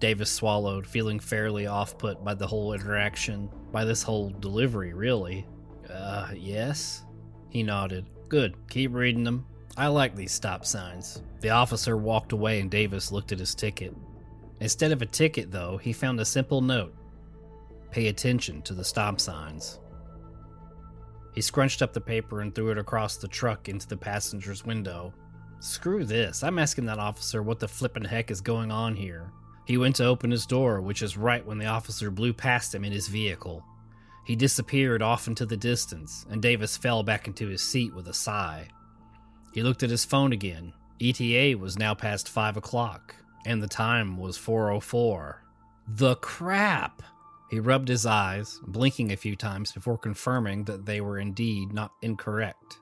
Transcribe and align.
Davis 0.00 0.30
swallowed, 0.30 0.86
feeling 0.86 1.20
fairly 1.20 1.66
off 1.66 1.98
put 1.98 2.24
by 2.24 2.34
the 2.34 2.46
whole 2.46 2.72
interaction, 2.72 3.50
by 3.70 3.84
this 3.84 4.02
whole 4.02 4.30
delivery, 4.30 4.94
really. 4.94 5.46
Uh, 5.90 6.30
yes? 6.34 7.04
He 7.50 7.62
nodded. 7.62 8.06
Good, 8.28 8.56
keep 8.68 8.94
reading 8.94 9.24
them. 9.24 9.46
I 9.76 9.88
like 9.88 10.16
these 10.16 10.32
stop 10.32 10.64
signs. 10.64 11.22
The 11.40 11.50
officer 11.50 11.96
walked 11.96 12.32
away 12.32 12.60
and 12.60 12.70
Davis 12.70 13.12
looked 13.12 13.32
at 13.32 13.38
his 13.38 13.54
ticket. 13.54 13.94
Instead 14.60 14.92
of 14.92 15.02
a 15.02 15.06
ticket, 15.06 15.50
though, 15.50 15.76
he 15.76 15.92
found 15.92 16.18
a 16.20 16.24
simple 16.24 16.62
note 16.62 16.94
Pay 17.90 18.08
attention 18.08 18.60
to 18.62 18.74
the 18.74 18.84
stop 18.84 19.20
signs. 19.20 19.78
He 21.34 21.40
scrunched 21.40 21.82
up 21.82 21.92
the 21.92 22.00
paper 22.00 22.40
and 22.40 22.54
threw 22.54 22.70
it 22.70 22.78
across 22.78 23.16
the 23.16 23.28
truck 23.28 23.68
into 23.68 23.88
the 23.88 23.96
passenger's 23.96 24.64
window. 24.64 25.12
Screw 25.58 26.04
this, 26.04 26.42
I'm 26.44 26.58
asking 26.58 26.86
that 26.86 26.98
officer 26.98 27.42
what 27.42 27.58
the 27.58 27.68
flippin' 27.68 28.04
heck 28.04 28.30
is 28.30 28.40
going 28.40 28.70
on 28.70 28.94
here. 28.94 29.32
He 29.64 29.78
went 29.78 29.96
to 29.96 30.04
open 30.04 30.30
his 30.30 30.46
door, 30.46 30.80
which 30.80 31.02
is 31.02 31.16
right 31.16 31.44
when 31.44 31.58
the 31.58 31.66
officer 31.66 32.10
blew 32.10 32.32
past 32.32 32.74
him 32.74 32.84
in 32.84 32.92
his 32.92 33.08
vehicle. 33.08 33.64
He 34.24 34.36
disappeared 34.36 35.02
off 35.02 35.26
into 35.26 35.44
the 35.44 35.56
distance, 35.56 36.24
and 36.30 36.40
Davis 36.40 36.76
fell 36.76 37.02
back 37.02 37.26
into 37.26 37.48
his 37.48 37.62
seat 37.62 37.94
with 37.94 38.08
a 38.08 38.14
sigh. 38.14 38.68
He 39.52 39.62
looked 39.62 39.82
at 39.82 39.90
his 39.90 40.04
phone 40.04 40.32
again. 40.32 40.72
ETA 41.00 41.58
was 41.58 41.78
now 41.78 41.94
past 41.94 42.28
5 42.28 42.56
o'clock, 42.56 43.16
and 43.44 43.62
the 43.62 43.68
time 43.68 44.16
was 44.16 44.38
4.04. 44.38 45.36
The 45.88 46.14
crap! 46.16 47.02
He 47.54 47.60
rubbed 47.60 47.86
his 47.86 48.04
eyes, 48.04 48.60
blinking 48.66 49.12
a 49.12 49.16
few 49.16 49.36
times 49.36 49.70
before 49.70 49.96
confirming 49.96 50.64
that 50.64 50.86
they 50.86 51.00
were 51.00 51.20
indeed 51.20 51.72
not 51.72 51.92
incorrect. 52.02 52.80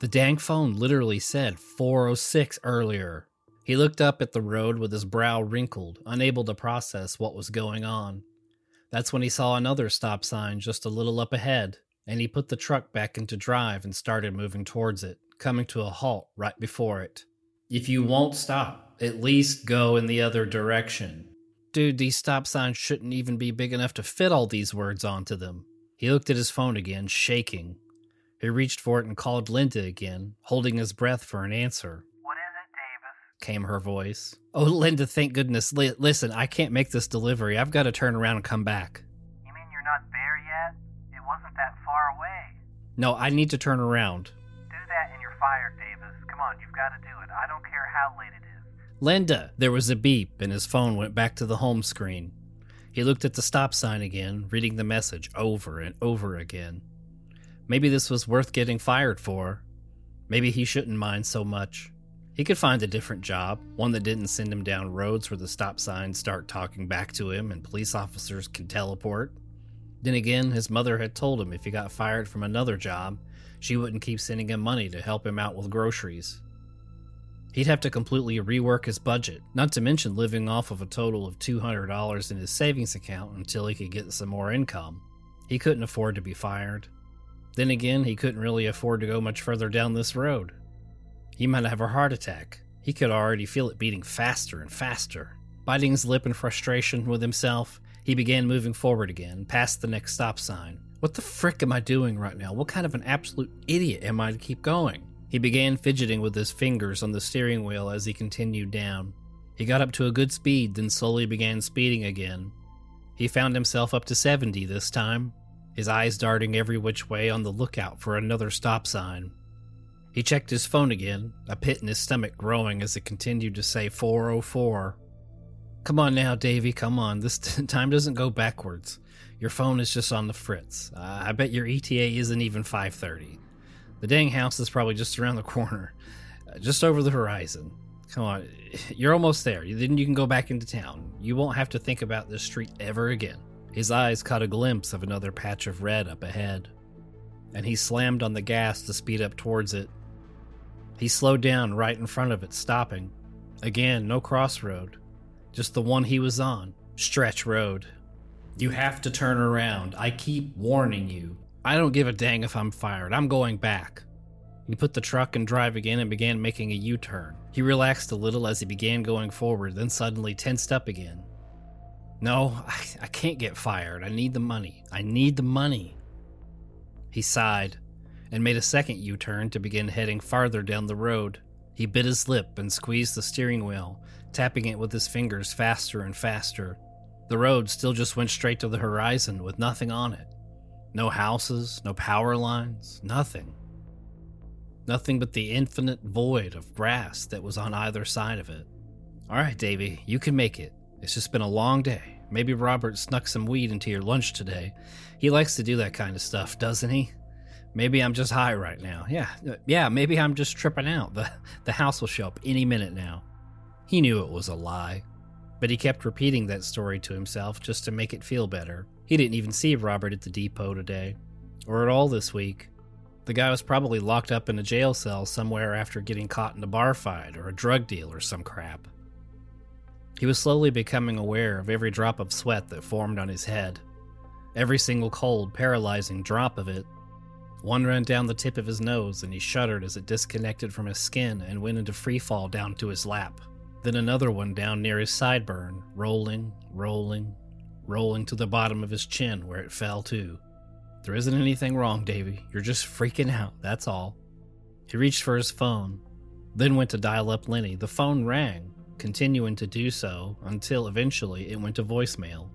The 0.00 0.08
dang 0.08 0.36
phone 0.36 0.74
literally 0.74 1.18
said 1.18 1.58
406 1.58 2.58
earlier. 2.64 3.28
He 3.62 3.76
looked 3.76 4.02
up 4.02 4.20
at 4.20 4.32
the 4.34 4.42
road 4.42 4.78
with 4.78 4.92
his 4.92 5.06
brow 5.06 5.40
wrinkled, 5.40 6.00
unable 6.04 6.44
to 6.44 6.54
process 6.54 7.18
what 7.18 7.34
was 7.34 7.48
going 7.48 7.82
on. 7.82 8.24
That's 8.90 9.10
when 9.10 9.22
he 9.22 9.30
saw 9.30 9.56
another 9.56 9.88
stop 9.88 10.22
sign 10.22 10.60
just 10.60 10.84
a 10.84 10.90
little 10.90 11.18
up 11.18 11.32
ahead, 11.32 11.78
and 12.06 12.20
he 12.20 12.28
put 12.28 12.50
the 12.50 12.56
truck 12.56 12.92
back 12.92 13.16
into 13.16 13.38
drive 13.38 13.86
and 13.86 13.96
started 13.96 14.34
moving 14.34 14.66
towards 14.66 15.02
it, 15.02 15.16
coming 15.38 15.64
to 15.68 15.80
a 15.80 15.88
halt 15.88 16.28
right 16.36 16.60
before 16.60 17.00
it. 17.00 17.24
If 17.70 17.88
you 17.88 18.02
won't 18.02 18.34
stop, 18.34 18.96
at 19.00 19.22
least 19.22 19.64
go 19.64 19.96
in 19.96 20.04
the 20.04 20.20
other 20.20 20.44
direction. 20.44 21.30
Dude, 21.74 21.98
these 21.98 22.16
stop 22.16 22.46
signs 22.46 22.76
shouldn't 22.76 23.12
even 23.12 23.36
be 23.36 23.50
big 23.50 23.72
enough 23.72 23.92
to 23.94 24.04
fit 24.04 24.30
all 24.30 24.46
these 24.46 24.72
words 24.72 25.04
onto 25.04 25.34
them. 25.34 25.66
He 25.96 26.08
looked 26.08 26.30
at 26.30 26.36
his 26.36 26.48
phone 26.48 26.76
again, 26.76 27.08
shaking. 27.08 27.74
He 28.40 28.48
reached 28.48 28.78
for 28.78 29.00
it 29.00 29.06
and 29.06 29.16
called 29.16 29.48
Linda 29.50 29.82
again, 29.82 30.36
holding 30.42 30.76
his 30.76 30.92
breath 30.92 31.24
for 31.24 31.42
an 31.42 31.52
answer. 31.52 32.04
What 32.22 32.36
is 32.36 32.54
it, 32.62 32.70
Davis? 32.78 33.44
Came 33.44 33.64
her 33.64 33.80
voice. 33.80 34.36
Oh, 34.54 34.62
Linda, 34.62 35.04
thank 35.04 35.32
goodness. 35.32 35.72
Li- 35.72 35.98
listen, 35.98 36.30
I 36.30 36.46
can't 36.46 36.70
make 36.70 36.90
this 36.90 37.08
delivery. 37.08 37.58
I've 37.58 37.72
got 37.72 37.82
to 37.82 37.92
turn 37.92 38.14
around 38.14 38.36
and 38.36 38.44
come 38.44 38.62
back. 38.62 39.02
You 39.44 39.52
mean 39.52 39.66
you're 39.72 39.82
not 39.82 40.02
there 40.12 40.38
yet? 40.46 40.76
It 41.10 41.26
wasn't 41.26 41.56
that 41.56 41.74
far 41.84 42.14
away. 42.16 42.54
No, 42.96 43.16
I 43.16 43.30
need 43.30 43.50
to 43.50 43.58
turn 43.58 43.80
around. 43.80 44.26
Do 44.70 44.78
that 44.86 45.10
and 45.12 45.20
you're 45.20 45.34
fired, 45.40 45.74
Davis. 45.76 46.14
Come 46.30 46.38
on, 46.38 46.54
you've 46.60 46.70
got 46.70 46.90
to 46.90 47.02
do 47.02 47.10
it. 47.24 47.30
I 47.34 47.48
don't 47.48 47.64
care 47.64 47.90
how 47.90 48.14
late 48.16 48.30
it 48.30 48.46
is. 48.46 48.53
Linda! 49.00 49.50
There 49.58 49.72
was 49.72 49.90
a 49.90 49.96
beep, 49.96 50.40
and 50.40 50.52
his 50.52 50.66
phone 50.66 50.96
went 50.96 51.14
back 51.14 51.34
to 51.36 51.46
the 51.46 51.56
home 51.56 51.82
screen. 51.82 52.32
He 52.92 53.02
looked 53.02 53.24
at 53.24 53.34
the 53.34 53.42
stop 53.42 53.74
sign 53.74 54.02
again, 54.02 54.46
reading 54.50 54.76
the 54.76 54.84
message 54.84 55.30
over 55.34 55.80
and 55.80 55.96
over 56.00 56.36
again. 56.36 56.80
Maybe 57.66 57.88
this 57.88 58.08
was 58.08 58.28
worth 58.28 58.52
getting 58.52 58.78
fired 58.78 59.18
for. 59.18 59.62
Maybe 60.28 60.50
he 60.50 60.64
shouldn't 60.64 60.96
mind 60.96 61.26
so 61.26 61.44
much. 61.44 61.92
He 62.34 62.44
could 62.44 62.58
find 62.58 62.82
a 62.82 62.86
different 62.86 63.22
job, 63.22 63.60
one 63.76 63.92
that 63.92 64.04
didn't 64.04 64.28
send 64.28 64.52
him 64.52 64.62
down 64.62 64.92
roads 64.92 65.30
where 65.30 65.38
the 65.38 65.48
stop 65.48 65.80
signs 65.80 66.18
start 66.18 66.46
talking 66.46 66.86
back 66.86 67.12
to 67.14 67.30
him 67.30 67.50
and 67.50 67.64
police 67.64 67.94
officers 67.94 68.48
can 68.48 68.68
teleport. 68.68 69.32
Then 70.02 70.14
again, 70.14 70.50
his 70.50 70.70
mother 70.70 70.98
had 70.98 71.14
told 71.14 71.40
him 71.40 71.52
if 71.52 71.64
he 71.64 71.70
got 71.70 71.90
fired 71.90 72.28
from 72.28 72.42
another 72.42 72.76
job, 72.76 73.18
she 73.58 73.76
wouldn't 73.76 74.02
keep 74.02 74.20
sending 74.20 74.50
him 74.50 74.60
money 74.60 74.88
to 74.90 75.00
help 75.00 75.26
him 75.26 75.38
out 75.38 75.56
with 75.56 75.70
groceries. 75.70 76.42
He'd 77.54 77.68
have 77.68 77.80
to 77.82 77.90
completely 77.90 78.40
rework 78.40 78.84
his 78.84 78.98
budget, 78.98 79.40
not 79.54 79.70
to 79.72 79.80
mention 79.80 80.16
living 80.16 80.48
off 80.48 80.72
of 80.72 80.82
a 80.82 80.86
total 80.86 81.24
of 81.24 81.38
$200 81.38 82.30
in 82.32 82.36
his 82.36 82.50
savings 82.50 82.96
account 82.96 83.36
until 83.36 83.68
he 83.68 83.76
could 83.76 83.92
get 83.92 84.12
some 84.12 84.28
more 84.28 84.52
income. 84.52 85.00
He 85.48 85.60
couldn't 85.60 85.84
afford 85.84 86.16
to 86.16 86.20
be 86.20 86.34
fired. 86.34 86.88
Then 87.54 87.70
again, 87.70 88.02
he 88.02 88.16
couldn't 88.16 88.40
really 88.40 88.66
afford 88.66 89.02
to 89.02 89.06
go 89.06 89.20
much 89.20 89.40
further 89.40 89.68
down 89.68 89.94
this 89.94 90.16
road. 90.16 90.50
He 91.30 91.46
might 91.46 91.64
have 91.64 91.80
a 91.80 91.86
heart 91.86 92.12
attack. 92.12 92.58
He 92.80 92.92
could 92.92 93.12
already 93.12 93.46
feel 93.46 93.70
it 93.70 93.78
beating 93.78 94.02
faster 94.02 94.60
and 94.60 94.72
faster. 94.72 95.36
Biting 95.64 95.92
his 95.92 96.04
lip 96.04 96.26
in 96.26 96.32
frustration 96.32 97.06
with 97.06 97.22
himself, 97.22 97.80
he 98.02 98.16
began 98.16 98.48
moving 98.48 98.72
forward 98.72 99.10
again, 99.10 99.44
past 99.44 99.80
the 99.80 99.86
next 99.86 100.14
stop 100.14 100.40
sign. 100.40 100.80
What 100.98 101.14
the 101.14 101.22
frick 101.22 101.62
am 101.62 101.72
I 101.72 101.78
doing 101.78 102.18
right 102.18 102.36
now? 102.36 102.52
What 102.52 102.66
kind 102.66 102.84
of 102.84 102.96
an 102.96 103.04
absolute 103.04 103.52
idiot 103.68 104.02
am 104.02 104.20
I 104.20 104.32
to 104.32 104.38
keep 104.38 104.60
going? 104.60 105.04
He 105.34 105.40
began 105.40 105.76
fidgeting 105.76 106.20
with 106.20 106.32
his 106.32 106.52
fingers 106.52 107.02
on 107.02 107.10
the 107.10 107.20
steering 107.20 107.64
wheel 107.64 107.90
as 107.90 108.04
he 108.04 108.12
continued 108.12 108.70
down. 108.70 109.12
He 109.56 109.64
got 109.64 109.80
up 109.80 109.90
to 109.94 110.06
a 110.06 110.12
good 110.12 110.30
speed, 110.30 110.76
then 110.76 110.88
slowly 110.88 111.26
began 111.26 111.60
speeding 111.60 112.04
again. 112.04 112.52
He 113.16 113.26
found 113.26 113.56
himself 113.56 113.94
up 113.94 114.04
to 114.04 114.14
70 114.14 114.64
this 114.64 114.90
time, 114.92 115.32
his 115.74 115.88
eyes 115.88 116.18
darting 116.18 116.54
every 116.54 116.78
which 116.78 117.10
way 117.10 117.30
on 117.30 117.42
the 117.42 117.50
lookout 117.50 118.00
for 118.00 118.16
another 118.16 118.48
stop 118.48 118.86
sign. 118.86 119.32
He 120.12 120.22
checked 120.22 120.50
his 120.50 120.66
phone 120.66 120.92
again, 120.92 121.32
a 121.48 121.56
pit 121.56 121.82
in 121.82 121.88
his 121.88 121.98
stomach 121.98 122.38
growing 122.38 122.80
as 122.80 122.94
it 122.94 123.04
continued 123.04 123.56
to 123.56 123.62
say 123.64 123.88
404. 123.88 124.96
Come 125.82 125.98
on 125.98 126.14
now, 126.14 126.36
Davy, 126.36 126.72
come 126.72 127.00
on. 127.00 127.18
This 127.18 127.38
time 127.66 127.90
doesn't 127.90 128.14
go 128.14 128.30
backwards. 128.30 129.00
Your 129.40 129.50
phone 129.50 129.80
is 129.80 129.92
just 129.92 130.12
on 130.12 130.28
the 130.28 130.32
fritz. 130.32 130.92
Uh, 130.96 131.24
I 131.26 131.32
bet 131.32 131.50
your 131.50 131.66
ETA 131.66 132.18
isn't 132.18 132.40
even 132.40 132.62
530. 132.62 133.40
The 134.04 134.08
dang 134.08 134.28
house 134.28 134.60
is 134.60 134.68
probably 134.68 134.92
just 134.92 135.18
around 135.18 135.36
the 135.36 135.42
corner, 135.42 135.94
uh, 136.46 136.58
just 136.58 136.84
over 136.84 137.02
the 137.02 137.10
horizon. 137.10 137.70
Come 138.12 138.24
on, 138.24 138.46
you're 138.90 139.14
almost 139.14 139.46
there. 139.46 139.64
Then 139.66 139.96
you 139.96 140.04
can 140.04 140.12
go 140.12 140.26
back 140.26 140.50
into 140.50 140.66
town. 140.66 141.10
You 141.22 141.36
won't 141.36 141.56
have 141.56 141.70
to 141.70 141.78
think 141.78 142.02
about 142.02 142.28
this 142.28 142.42
street 142.42 142.68
ever 142.80 143.08
again. 143.08 143.38
His 143.72 143.90
eyes 143.90 144.22
caught 144.22 144.42
a 144.42 144.46
glimpse 144.46 144.92
of 144.92 145.04
another 145.04 145.32
patch 145.32 145.66
of 145.66 145.82
red 145.82 146.06
up 146.06 146.22
ahead, 146.22 146.68
and 147.54 147.64
he 147.64 147.76
slammed 147.76 148.22
on 148.22 148.34
the 148.34 148.42
gas 148.42 148.82
to 148.82 148.92
speed 148.92 149.22
up 149.22 149.38
towards 149.38 149.72
it. 149.72 149.88
He 150.98 151.08
slowed 151.08 151.40
down 151.40 151.72
right 151.72 151.96
in 151.98 152.06
front 152.06 152.32
of 152.32 152.42
it, 152.42 152.52
stopping. 152.52 153.10
Again, 153.62 154.06
no 154.06 154.20
crossroad, 154.20 154.98
just 155.50 155.72
the 155.72 155.80
one 155.80 156.04
he 156.04 156.18
was 156.18 156.40
on 156.40 156.74
Stretch 156.96 157.46
Road. 157.46 157.86
You 158.58 158.68
have 158.68 159.00
to 159.00 159.10
turn 159.10 159.38
around. 159.38 159.94
I 159.96 160.10
keep 160.10 160.54
warning 160.58 161.08
you. 161.08 161.38
I 161.64 161.76
don't 161.76 161.92
give 161.92 162.06
a 162.06 162.12
dang 162.12 162.44
if 162.44 162.56
I'm 162.56 162.70
fired. 162.70 163.12
I'm 163.12 163.28
going 163.28 163.56
back. 163.56 164.02
He 164.68 164.74
put 164.74 164.94
the 164.94 165.00
truck 165.00 165.36
in 165.36 165.44
drive 165.44 165.76
again 165.76 165.98
and 165.98 166.10
began 166.10 166.40
making 166.40 166.72
a 166.72 166.76
U 166.76 166.96
turn. 166.96 167.36
He 167.52 167.62
relaxed 167.62 168.12
a 168.12 168.16
little 168.16 168.46
as 168.46 168.60
he 168.60 168.66
began 168.66 169.02
going 169.02 169.30
forward, 169.30 169.74
then 169.74 169.90
suddenly 169.90 170.34
tensed 170.34 170.72
up 170.72 170.88
again. 170.88 171.22
No, 172.20 172.54
I, 172.66 172.82
I 173.02 173.06
can't 173.08 173.38
get 173.38 173.56
fired. 173.56 174.02
I 174.04 174.08
need 174.08 174.34
the 174.34 174.40
money. 174.40 174.84
I 174.90 175.02
need 175.02 175.36
the 175.36 175.42
money. 175.42 175.96
He 177.10 177.22
sighed 177.22 177.76
and 178.32 178.42
made 178.42 178.56
a 178.56 178.62
second 178.62 178.98
U 178.98 179.16
turn 179.16 179.50
to 179.50 179.60
begin 179.60 179.88
heading 179.88 180.20
farther 180.20 180.62
down 180.62 180.86
the 180.86 180.96
road. 180.96 181.40
He 181.74 181.86
bit 181.86 182.04
his 182.04 182.28
lip 182.28 182.58
and 182.58 182.72
squeezed 182.72 183.14
the 183.14 183.22
steering 183.22 183.64
wheel, 183.64 184.00
tapping 184.32 184.66
it 184.66 184.78
with 184.78 184.92
his 184.92 185.06
fingers 185.06 185.52
faster 185.52 186.02
and 186.02 186.16
faster. 186.16 186.78
The 187.28 187.38
road 187.38 187.70
still 187.70 187.92
just 187.92 188.16
went 188.16 188.30
straight 188.30 188.60
to 188.60 188.68
the 188.68 188.78
horizon 188.78 189.42
with 189.42 189.58
nothing 189.58 189.90
on 189.90 190.12
it. 190.12 190.33
No 190.94 191.10
houses, 191.10 191.82
no 191.84 191.92
power 191.92 192.36
lines, 192.36 193.00
nothing. 193.02 193.52
Nothing 194.86 195.18
but 195.18 195.32
the 195.32 195.50
infinite 195.50 196.00
void 196.02 196.54
of 196.54 196.74
grass 196.74 197.26
that 197.26 197.42
was 197.42 197.58
on 197.58 197.74
either 197.74 198.04
side 198.04 198.38
of 198.38 198.48
it. 198.48 198.66
All 199.28 199.36
right, 199.36 199.56
Davy, 199.58 200.02
you 200.06 200.18
can 200.18 200.36
make 200.36 200.60
it. 200.60 200.72
It's 201.02 201.14
just 201.14 201.32
been 201.32 201.40
a 201.40 201.48
long 201.48 201.82
day. 201.82 202.20
Maybe 202.30 202.54
Robert 202.54 202.96
snuck 202.96 203.26
some 203.26 203.46
weed 203.46 203.72
into 203.72 203.90
your 203.90 204.02
lunch 204.02 204.34
today. 204.34 204.72
He 205.18 205.30
likes 205.30 205.56
to 205.56 205.62
do 205.62 205.76
that 205.76 205.94
kind 205.94 206.14
of 206.14 206.22
stuff, 206.22 206.58
doesn't 206.58 206.90
he? 206.90 207.12
Maybe 207.74 208.00
I'm 208.00 208.12
just 208.12 208.30
high 208.30 208.54
right 208.54 208.80
now. 208.80 209.04
Yeah, 209.08 209.28
uh, 209.48 209.56
yeah, 209.66 209.88
maybe 209.88 210.18
I'm 210.18 210.34
just 210.34 210.56
tripping 210.56 210.86
out. 210.86 211.14
The, 211.14 211.30
the 211.64 211.72
house 211.72 212.00
will 212.00 212.08
show 212.08 212.28
up 212.28 212.38
any 212.44 212.64
minute 212.64 212.92
now. 212.92 213.24
He 213.86 214.00
knew 214.00 214.22
it 214.22 214.30
was 214.30 214.48
a 214.48 214.54
lie, 214.54 215.02
but 215.60 215.70
he 215.70 215.76
kept 215.76 216.04
repeating 216.04 216.46
that 216.46 216.62
story 216.62 217.00
to 217.00 217.14
himself 217.14 217.60
just 217.60 217.84
to 217.84 217.90
make 217.90 218.14
it 218.14 218.22
feel 218.22 218.46
better. 218.46 218.86
He 219.06 219.16
didn't 219.16 219.34
even 219.34 219.52
see 219.52 219.76
Robert 219.76 220.12
at 220.12 220.22
the 220.22 220.30
depot 220.30 220.74
today, 220.74 221.16
or 221.66 221.82
at 221.82 221.88
all 221.88 222.08
this 222.08 222.32
week. 222.32 222.68
The 223.26 223.32
guy 223.32 223.50
was 223.50 223.62
probably 223.62 224.00
locked 224.00 224.32
up 224.32 224.48
in 224.48 224.58
a 224.58 224.62
jail 224.62 224.94
cell 224.94 225.24
somewhere 225.26 225.74
after 225.74 226.00
getting 226.00 226.28
caught 226.28 226.56
in 226.56 226.64
a 226.64 226.66
bar 226.66 226.94
fight 226.94 227.36
or 227.36 227.48
a 227.48 227.54
drug 227.54 227.86
deal 227.86 228.12
or 228.12 228.20
some 228.20 228.42
crap. 228.42 228.86
He 230.18 230.26
was 230.26 230.38
slowly 230.38 230.70
becoming 230.70 231.18
aware 231.18 231.58
of 231.58 231.70
every 231.70 231.90
drop 231.90 232.20
of 232.20 232.32
sweat 232.32 232.68
that 232.68 232.84
formed 232.84 233.18
on 233.18 233.28
his 233.28 233.44
head. 233.44 233.80
Every 234.54 234.78
single 234.78 235.10
cold, 235.10 235.52
paralyzing 235.52 236.22
drop 236.22 236.58
of 236.58 236.68
it. 236.68 236.86
One 237.62 237.86
ran 237.86 238.04
down 238.04 238.26
the 238.26 238.34
tip 238.34 238.58
of 238.58 238.66
his 238.66 238.80
nose, 238.80 239.22
and 239.22 239.32
he 239.32 239.38
shuddered 239.38 239.84
as 239.84 239.96
it 239.96 240.06
disconnected 240.06 240.72
from 240.72 240.86
his 240.86 240.98
skin 240.98 241.40
and 241.40 241.60
went 241.60 241.78
into 241.78 241.92
free 241.92 242.18
fall 242.18 242.48
down 242.48 242.74
to 242.76 242.88
his 242.88 243.06
lap. 243.06 243.40
Then 243.82 243.96
another 243.96 244.30
one 244.30 244.54
down 244.54 244.82
near 244.82 244.98
his 244.98 245.10
sideburn, 245.10 245.82
rolling, 245.94 246.52
rolling, 246.72 247.34
rolling 247.86 248.26
to 248.26 248.34
the 248.34 248.46
bottom 248.46 248.82
of 248.82 248.90
his 248.90 249.06
chin 249.06 249.46
where 249.46 249.60
it 249.60 249.72
fell 249.72 250.02
too. 250.02 250.38
There 251.04 251.14
isn't 251.14 251.34
anything 251.34 251.76
wrong, 251.76 252.04
Davy. 252.04 252.44
You're 252.52 252.62
just 252.62 252.86
freaking 252.86 253.30
out, 253.30 253.54
that's 253.60 253.86
all. 253.86 254.16
He 254.86 254.96
reached 254.96 255.22
for 255.22 255.36
his 255.36 255.50
phone, 255.50 256.00
then 256.54 256.76
went 256.76 256.90
to 256.90 256.98
dial 256.98 257.30
up 257.30 257.48
Lenny. 257.48 257.74
The 257.74 257.88
phone 257.88 258.24
rang, 258.24 258.72
continuing 258.98 259.56
to 259.56 259.66
do 259.66 259.90
so 259.90 260.36
until 260.44 260.88
eventually 260.88 261.50
it 261.50 261.60
went 261.60 261.76
to 261.76 261.84
voicemail. 261.84 262.48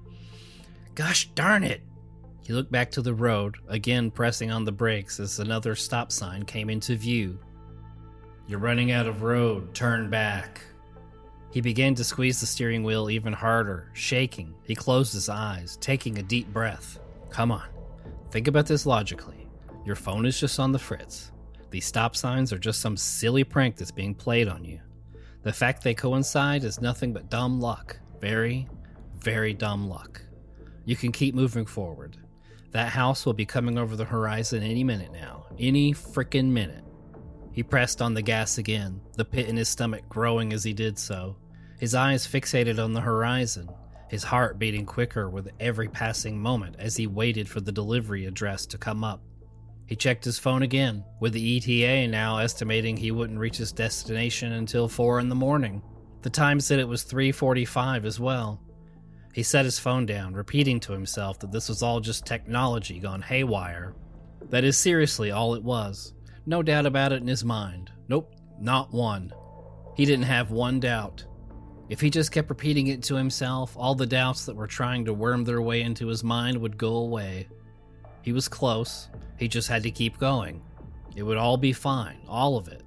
Gosh 0.95 1.29
darn 1.35 1.63
it! 1.63 1.81
He 2.43 2.53
looked 2.53 2.71
back 2.71 2.89
to 2.91 3.01
the 3.01 3.13
road, 3.13 3.57
again 3.67 4.09
pressing 4.09 4.51
on 4.51 4.65
the 4.65 4.71
brakes 4.71 5.19
as 5.19 5.39
another 5.39 5.75
stop 5.75 6.11
sign 6.11 6.43
came 6.43 6.69
into 6.69 6.95
view. 6.95 7.37
You're 8.47 8.59
running 8.59 8.91
out 8.91 9.05
of 9.05 9.21
road, 9.21 9.75
turn 9.75 10.09
back. 10.09 10.61
He 11.51 11.61
began 11.61 11.95
to 11.95 12.03
squeeze 12.03 12.39
the 12.39 12.45
steering 12.45 12.83
wheel 12.83 13.09
even 13.09 13.33
harder, 13.33 13.89
shaking. 13.93 14.53
He 14.63 14.75
closed 14.75 15.13
his 15.13 15.29
eyes, 15.29 15.77
taking 15.81 16.17
a 16.17 16.23
deep 16.23 16.47
breath. 16.53 16.99
Come 17.29 17.51
on, 17.51 17.67
Think 18.31 18.47
about 18.47 18.67
this 18.67 18.85
logically. 18.85 19.47
Your 19.85 19.95
phone 19.95 20.25
is 20.25 20.39
just 20.39 20.59
on 20.59 20.71
the 20.71 20.79
fritz. 20.79 21.31
These 21.71 21.85
stop 21.85 22.15
signs 22.15 22.53
are 22.53 22.59
just 22.59 22.79
some 22.79 22.95
silly 22.95 23.43
prank 23.43 23.75
that's 23.75 23.91
being 23.91 24.13
played 24.13 24.47
on 24.47 24.63
you. 24.63 24.79
The 25.41 25.53
fact 25.53 25.83
they 25.83 25.95
coincide 25.95 26.63
is 26.63 26.81
nothing 26.81 27.11
but 27.11 27.29
dumb 27.29 27.59
luck. 27.59 27.99
Very, 28.19 28.67
very 29.19 29.53
dumb 29.53 29.89
luck. 29.89 30.21
You 30.85 30.95
can 30.95 31.11
keep 31.11 31.33
moving 31.33 31.65
forward. 31.65 32.17
That 32.71 32.89
house 32.89 33.25
will 33.25 33.33
be 33.33 33.45
coming 33.45 33.79
over 33.79 33.95
the 33.95 34.05
horizon 34.05 34.61
any 34.61 34.83
minute 34.83 35.11
now. 35.11 35.47
Any 35.57 35.93
frickin' 35.93 36.51
minute. 36.51 36.83
He 37.51 37.63
pressed 37.63 38.01
on 38.01 38.13
the 38.13 38.21
gas 38.21 38.57
again, 38.57 39.01
the 39.15 39.25
pit 39.25 39.47
in 39.47 39.57
his 39.57 39.69
stomach 39.69 40.07
growing 40.07 40.53
as 40.53 40.63
he 40.63 40.73
did 40.73 40.97
so. 40.97 41.35
His 41.79 41.95
eyes 41.95 42.27
fixated 42.27 42.83
on 42.83 42.93
the 42.93 43.01
horizon, 43.01 43.69
his 44.09 44.23
heart 44.23 44.59
beating 44.59 44.85
quicker 44.85 45.29
with 45.29 45.51
every 45.59 45.87
passing 45.87 46.39
moment 46.39 46.75
as 46.79 46.95
he 46.95 47.07
waited 47.07 47.47
for 47.49 47.61
the 47.61 47.71
delivery 47.71 48.25
address 48.25 48.65
to 48.67 48.77
come 48.77 49.03
up. 49.03 49.21
He 49.85 49.95
checked 49.95 50.23
his 50.23 50.37
phone 50.37 50.61
again, 50.61 51.03
with 51.19 51.33
the 51.33 51.57
ETA 51.57 52.07
now 52.07 52.37
estimating 52.37 52.95
he 52.95 53.11
wouldn't 53.11 53.39
reach 53.39 53.57
his 53.57 53.71
destination 53.71 54.53
until 54.53 54.87
4 54.87 55.19
in 55.19 55.29
the 55.29 55.35
morning. 55.35 55.81
The 56.21 56.29
time 56.29 56.59
said 56.59 56.79
it 56.79 56.87
was 56.87 57.03
3:45 57.03 58.05
as 58.05 58.19
well. 58.19 58.61
He 59.33 59.41
set 59.41 59.65
his 59.65 59.79
phone 59.79 60.05
down, 60.05 60.33
repeating 60.33 60.79
to 60.81 60.93
himself 60.93 61.39
that 61.39 61.51
this 61.51 61.69
was 61.69 61.81
all 61.81 61.99
just 62.01 62.25
technology 62.25 62.99
gone 62.99 63.21
haywire. 63.21 63.95
That 64.49 64.63
is 64.63 64.77
seriously 64.77 65.31
all 65.31 65.55
it 65.55 65.63
was. 65.63 66.13
No 66.45 66.63
doubt 66.63 66.85
about 66.85 67.11
it 67.11 67.21
in 67.21 67.27
his 67.27 67.43
mind. 67.43 67.91
Nope, 68.07 68.33
not 68.59 68.93
one. 68.93 69.33
He 69.95 70.05
didn't 70.05 70.25
have 70.25 70.51
one 70.51 70.79
doubt. 70.79 71.25
If 71.89 71.99
he 71.99 72.09
just 72.09 72.31
kept 72.31 72.49
repeating 72.49 72.87
it 72.87 73.03
to 73.03 73.15
himself, 73.15 73.75
all 73.75 73.95
the 73.95 74.05
doubts 74.05 74.45
that 74.45 74.55
were 74.55 74.67
trying 74.67 75.05
to 75.05 75.13
worm 75.13 75.43
their 75.43 75.61
way 75.61 75.81
into 75.81 76.07
his 76.07 76.23
mind 76.23 76.57
would 76.57 76.77
go 76.77 76.97
away. 76.97 77.47
He 78.21 78.31
was 78.31 78.47
close, 78.47 79.09
he 79.37 79.47
just 79.47 79.67
had 79.67 79.83
to 79.83 79.91
keep 79.91 80.19
going. 80.19 80.61
It 81.15 81.23
would 81.23 81.37
all 81.37 81.57
be 81.57 81.73
fine, 81.73 82.19
all 82.27 82.57
of 82.57 82.67
it. 82.67 82.83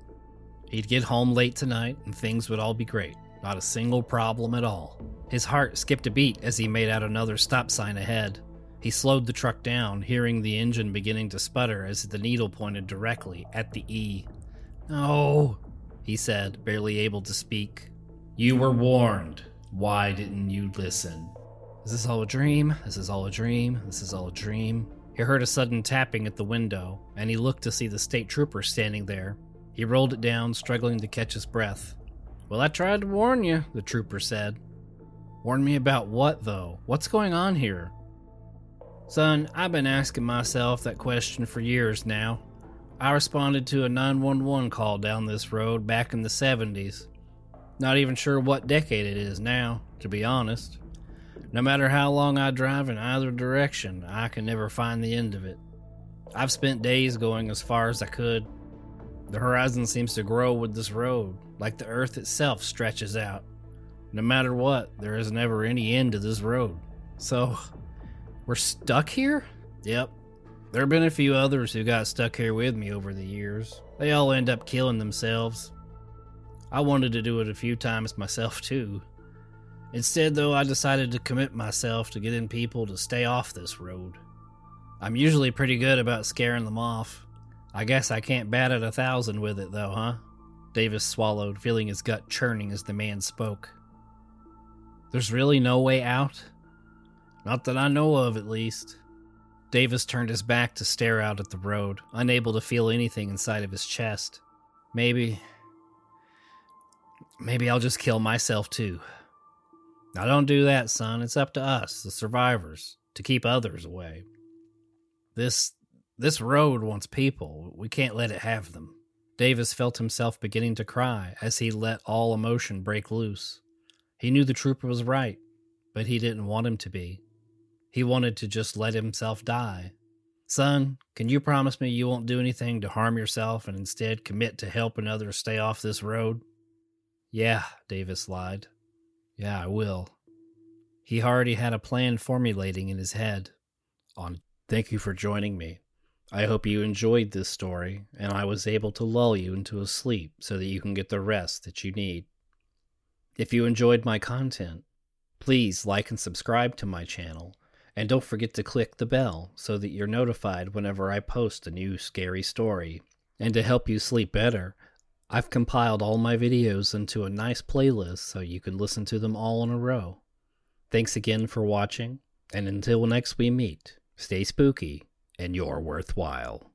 He'd 0.71 0.88
get 0.88 1.03
home 1.03 1.35
late 1.35 1.57
tonight 1.57 1.99
and 2.05 2.15
things 2.15 2.49
would 2.49 2.59
all 2.59 2.75
be 2.75 2.85
great. 2.85 3.17
Not 3.43 3.59
a 3.59 3.61
single 3.62 4.03
problem 4.03 4.55
at 4.55 4.65
all. 4.65 5.01
His 5.29 5.45
heart 5.45 5.77
skipped 5.77 6.07
a 6.07 6.11
beat 6.11 6.38
as 6.43 6.57
he 6.57 6.69
made 6.69 6.88
out 6.88 7.03
another 7.03 7.37
stop 7.37 7.71
sign 7.71 7.97
ahead. 7.97 8.41
He 8.83 8.90
slowed 8.90 9.27
the 9.27 9.33
truck 9.33 9.62
down, 9.62 10.03
hearing 10.03 10.42
the 10.42 10.59
engine 10.59 10.92
beginning 10.92 11.29
to 11.31 11.38
sputter 11.38 11.87
as 11.87 12.03
the 12.03 12.18
needle 12.18 12.49
pointed 12.49 12.88
directly 12.88 13.47
at 13.55 13.73
the 13.73 13.85
E. 13.87 14.27
No, 14.88 15.59
he 16.03 16.16
said, 16.16 16.64
barely 16.64 16.99
able 16.99 17.23
to 17.23 17.33
speak. 17.33 17.90
You 18.37 18.57
were 18.57 18.73
warned. 18.73 19.42
Why 19.71 20.11
didn't 20.11 20.51
you 20.51 20.73
listen? 20.77 21.31
Is 21.85 21.92
this 21.92 22.07
all 22.07 22.23
a 22.23 22.27
dream? 22.27 22.75
This 22.85 22.97
is 22.97 23.09
all 23.09 23.27
a 23.27 23.31
dream. 23.31 23.81
This 23.87 24.03
is 24.03 24.12
all 24.12 24.27
a 24.27 24.33
dream. 24.33 24.88
He 25.16 25.23
heard 25.23 25.42
a 25.42 25.47
sudden 25.47 25.85
tapping 25.85 26.27
at 26.27 26.35
the 26.35 26.42
window, 26.42 27.01
and 27.16 27.31
he 27.31 27.37
looked 27.37 27.62
to 27.62 27.73
see 27.73 27.87
the 27.87 28.01
state 28.01 28.29
trooper 28.29 28.62
standing 28.62 29.07
there. 29.07 29.37
He 29.75 29.85
rolled 29.85 30.12
it 30.12 30.21
down, 30.21 30.55
struggling 30.55 30.99
to 30.99 31.07
catch 31.07 31.35
his 31.35 31.47
breath. 31.47 31.95
Well, 32.49 32.61
I 32.61 32.66
tried 32.66 33.03
to 33.03 33.07
warn 33.07 33.45
you, 33.45 33.64
the 33.75 33.83
trooper 33.83 34.18
said. 34.18 34.59
Warn 35.45 35.62
me 35.62 35.77
about 35.77 36.09
what, 36.09 36.42
though? 36.42 36.81
What's 36.87 37.07
going 37.09 37.33
on 37.33 37.55
here? 37.55 37.92
Son, 39.12 39.46
I've 39.55 39.72
been 39.72 39.87
asking 39.87 40.25
myself 40.25 40.85
that 40.85 40.96
question 40.96 41.44
for 41.44 41.61
years 41.61 42.07
now. 42.07 42.40
I 42.98 43.11
responded 43.11 43.66
to 43.66 43.85
a 43.85 43.88
911 43.90 44.70
call 44.70 44.96
down 44.96 45.27
this 45.27 45.53
road 45.53 45.87
back 45.87 46.14
in 46.14 46.22
the 46.22 46.31
70s. 46.31 47.09
Not 47.79 47.98
even 47.98 48.14
sure 48.14 48.40
what 48.40 48.66
decade 48.66 49.05
it 49.05 49.18
is 49.18 49.38
now, 49.38 49.83
to 50.01 50.09
be 50.09 50.25
honest. 50.25 50.79
No 51.53 51.61
matter 51.61 51.90
how 51.90 52.11
long 52.11 52.38
I 52.38 52.53
drive 52.53 52.88
in 52.88 52.96
either 52.96 53.31
direction, 53.31 54.03
I 54.03 54.29
can 54.29 54.46
never 54.46 54.70
find 54.70 55.05
the 55.05 55.12
end 55.12 55.35
of 55.35 55.44
it. 55.44 55.59
I've 56.35 56.51
spent 56.51 56.81
days 56.81 57.18
going 57.18 57.51
as 57.51 57.61
far 57.61 57.90
as 57.90 58.01
I 58.01 58.07
could. 58.07 58.46
The 59.29 59.38
horizon 59.38 59.85
seems 59.85 60.14
to 60.14 60.22
grow 60.22 60.55
with 60.55 60.75
this 60.75 60.90
road, 60.90 61.37
like 61.59 61.77
the 61.77 61.85
earth 61.85 62.16
itself 62.16 62.62
stretches 62.62 63.18
out. 63.18 63.44
No 64.14 64.22
matter 64.22 64.55
what, 64.55 64.98
there 64.98 65.18
is 65.18 65.31
never 65.31 65.64
any 65.64 65.96
end 65.96 66.12
to 66.12 66.18
this 66.18 66.40
road. 66.40 66.79
So, 67.18 67.59
we're 68.46 68.55
stuck 68.55 69.09
here? 69.09 69.44
Yep. 69.85 70.11
There 70.72 70.83
have 70.83 70.88
been 70.88 71.05
a 71.05 71.11
few 71.11 71.35
others 71.35 71.72
who 71.72 71.85
got 71.85 72.07
stuck 72.07 72.37
here 72.37 72.55
with 72.55 72.74
me 72.74 72.92
over 72.92 73.12
the 73.12 73.24
years. 73.24 73.83
They 73.98 74.12
all 74.12 74.33
end 74.33 74.48
up 74.48 74.66
killing 74.66 74.98
themselves. 74.98 75.72
I 76.70 76.81
wanted 76.81 77.12
to 77.12 77.22
do 77.22 77.40
it 77.40 77.48
a 77.48 77.55
few 77.55 77.76
times 77.76 78.16
myself 78.18 78.61
too. 78.61 79.02
Instead, 79.92 80.35
though, 80.35 80.55
I 80.55 80.64
decided 80.64 81.12
to 81.12 81.18
commit 81.18 81.55
myself 81.55 82.11
to 82.12 82.20
getting 82.20 82.48
people 82.48 82.87
to 82.87 82.96
stay 82.96 83.26
off 83.26 83.52
this 83.52 83.78
road. 83.78 84.14
I'm 85.02 85.16
usually 85.16 85.50
pretty 85.50 85.76
good 85.76 85.98
about 85.98 86.24
scaring 86.24 86.64
them 86.64 86.78
off. 86.78 87.26
I 87.74 87.85
guess 87.85 88.11
I 88.11 88.20
can't 88.20 88.50
bat 88.50 88.72
at 88.72 88.83
a 88.83 88.92
thousand 88.92 89.40
with 89.40 89.59
it, 89.59 89.70
though, 89.70 89.90
huh? 89.90 90.14
Davis 90.72 91.05
swallowed, 91.05 91.61
feeling 91.61 91.88
his 91.88 92.00
gut 92.00 92.28
churning 92.31 92.72
as 92.72 92.83
the 92.83 92.94
man 92.94 93.20
spoke. 93.20 93.68
There's 95.11 95.33
really 95.33 95.61
no 95.61 95.81
way 95.81 96.02
out? 96.02 96.42
Not 97.44 97.64
that 97.64 97.76
I 97.76 97.88
know 97.88 98.14
of, 98.14 98.37
at 98.37 98.48
least. 98.48 98.96
Davis 99.70 100.05
turned 100.05 100.28
his 100.28 100.42
back 100.42 100.74
to 100.76 100.85
stare 100.85 101.20
out 101.20 101.40
at 101.40 101.50
the 101.50 101.59
road, 101.59 102.00
unable 102.12 102.52
to 102.52 102.61
feel 102.61 102.90
anything 102.90 103.31
inside 103.31 103.64
of 103.64 103.70
his 103.70 103.87
chest. 103.87 104.40
Maybe, 104.94 105.40
Maybe 107.42 107.68
I'll 107.68 107.81
just 107.81 107.98
kill 107.98 108.20
myself 108.20 108.70
too. 108.70 109.00
Now, 110.14 110.26
don't 110.26 110.46
do 110.46 110.64
that, 110.64 110.90
son. 110.90 111.22
It's 111.22 111.37
up 111.37 111.52
to 111.55 111.61
us, 111.61 112.02
the 112.02 112.11
survivors, 112.11 112.98
to 113.14 113.22
keep 113.22 113.44
others 113.44 113.85
away. 113.85 114.24
This 115.35 115.72
this 116.18 116.40
road 116.40 116.83
wants 116.85 117.07
people. 117.07 117.72
We 117.74 117.88
can't 117.88 118.14
let 118.14 118.31
it 118.31 118.40
have 118.40 118.72
them. 118.72 118.94
Davis 119.38 119.72
felt 119.72 119.98
himself 119.98 120.38
beginning 120.38 120.76
to 120.76 120.85
cry 120.85 121.35
as 121.42 121.59
he 121.59 121.72
let 121.72 122.00
all 122.05 122.33
emotion 122.33 122.83
break 122.83 123.11
loose. 123.11 123.61
He 124.18 124.31
knew 124.31 124.44
the 124.44 124.52
trooper 124.52 124.87
was 124.87 125.02
right, 125.02 125.38
but 125.94 126.07
he 126.07 126.20
didn't 126.20 126.46
want 126.46 126.66
him 126.66 126.76
to 126.76 126.90
be. 126.90 127.20
He 127.92 128.02
wanted 128.02 128.38
to 128.38 128.48
just 128.48 128.76
let 128.78 128.94
himself 128.94 129.44
die. 129.44 129.92
Son, 130.46 130.96
can 131.14 131.28
you 131.28 131.40
promise 131.40 131.78
me 131.78 131.90
you 131.90 132.09
won't 132.09 132.26
do 132.26 132.40
anything 132.40 132.81
to 132.81 132.88
harm 132.88 133.18
yourself 133.18 133.68
and 133.68 133.76
instead 133.76 134.24
commit 134.24 134.57
to 134.59 134.70
helping 134.70 135.07
others 135.07 135.37
stay 135.37 135.59
off 135.59 135.83
this 135.83 136.02
road? 136.02 136.40
Yeah, 137.31 137.64
Davis 137.88 138.31
lied. 138.31 138.66
Yeah, 139.37 139.62
I 139.62 139.66
will. 139.66 140.09
He 141.05 141.22
already 141.22 141.55
had 141.55 141.74
a 141.74 141.78
plan 141.78 142.16
formulating 142.16 142.88
in 142.88 142.96
his 142.96 143.12
head. 143.12 143.50
On 144.16 144.40
thank 144.68 144.90
you 144.90 144.98
for 144.98 145.12
joining 145.12 145.59
me. 145.59 145.81
I 146.31 146.46
hope 146.46 146.64
you 146.64 146.81
enjoyed 146.81 147.31
this 147.31 147.48
story 147.50 148.07
and 148.18 148.33
I 148.33 148.46
was 148.46 148.66
able 148.66 148.92
to 148.92 149.05
lull 149.05 149.37
you 149.37 149.52
into 149.52 149.81
a 149.81 149.87
sleep 149.87 150.33
so 150.40 150.57
that 150.57 150.64
you 150.64 150.81
can 150.81 150.94
get 150.94 151.11
the 151.11 151.20
rest 151.20 151.64
that 151.64 151.85
you 151.85 151.92
need. 151.92 152.24
If 153.37 153.52
you 153.52 153.66
enjoyed 153.66 154.07
my 154.07 154.18
content, 154.18 154.85
please 155.40 155.85
like 155.85 156.09
and 156.09 156.18
subscribe 156.18 156.76
to 156.76 156.87
my 156.87 157.05
channel 157.05 157.55
and 157.96 158.09
don't 158.09 158.24
forget 158.24 158.55
to 158.55 158.62
click 158.62 158.96
the 158.96 159.07
bell 159.07 159.50
so 159.55 159.76
that 159.78 159.90
you're 159.90 160.07
notified 160.07 160.74
whenever 160.74 161.11
I 161.11 161.20
post 161.20 161.66
a 161.66 161.70
new 161.70 161.98
scary 161.98 162.42
story. 162.42 163.02
And 163.38 163.52
to 163.55 163.62
help 163.62 163.88
you 163.88 163.98
sleep 163.98 164.33
better, 164.33 164.74
I've 165.28 165.50
compiled 165.50 166.02
all 166.02 166.18
my 166.18 166.37
videos 166.37 166.94
into 166.94 167.24
a 167.24 167.31
nice 167.31 167.62
playlist 167.62 168.18
so 168.18 168.40
you 168.40 168.61
can 168.61 168.76
listen 168.76 169.05
to 169.07 169.18
them 169.18 169.35
all 169.35 169.62
in 169.62 169.70
a 169.70 169.78
row. 169.78 170.18
Thanks 170.90 171.16
again 171.16 171.46
for 171.46 171.62
watching, 171.64 172.18
and 172.52 172.68
until 172.68 173.07
next 173.07 173.38
we 173.38 173.50
meet, 173.50 173.98
stay 174.16 174.44
spooky 174.44 175.05
and 175.38 175.57
you're 175.57 175.81
worthwhile. 175.81 176.72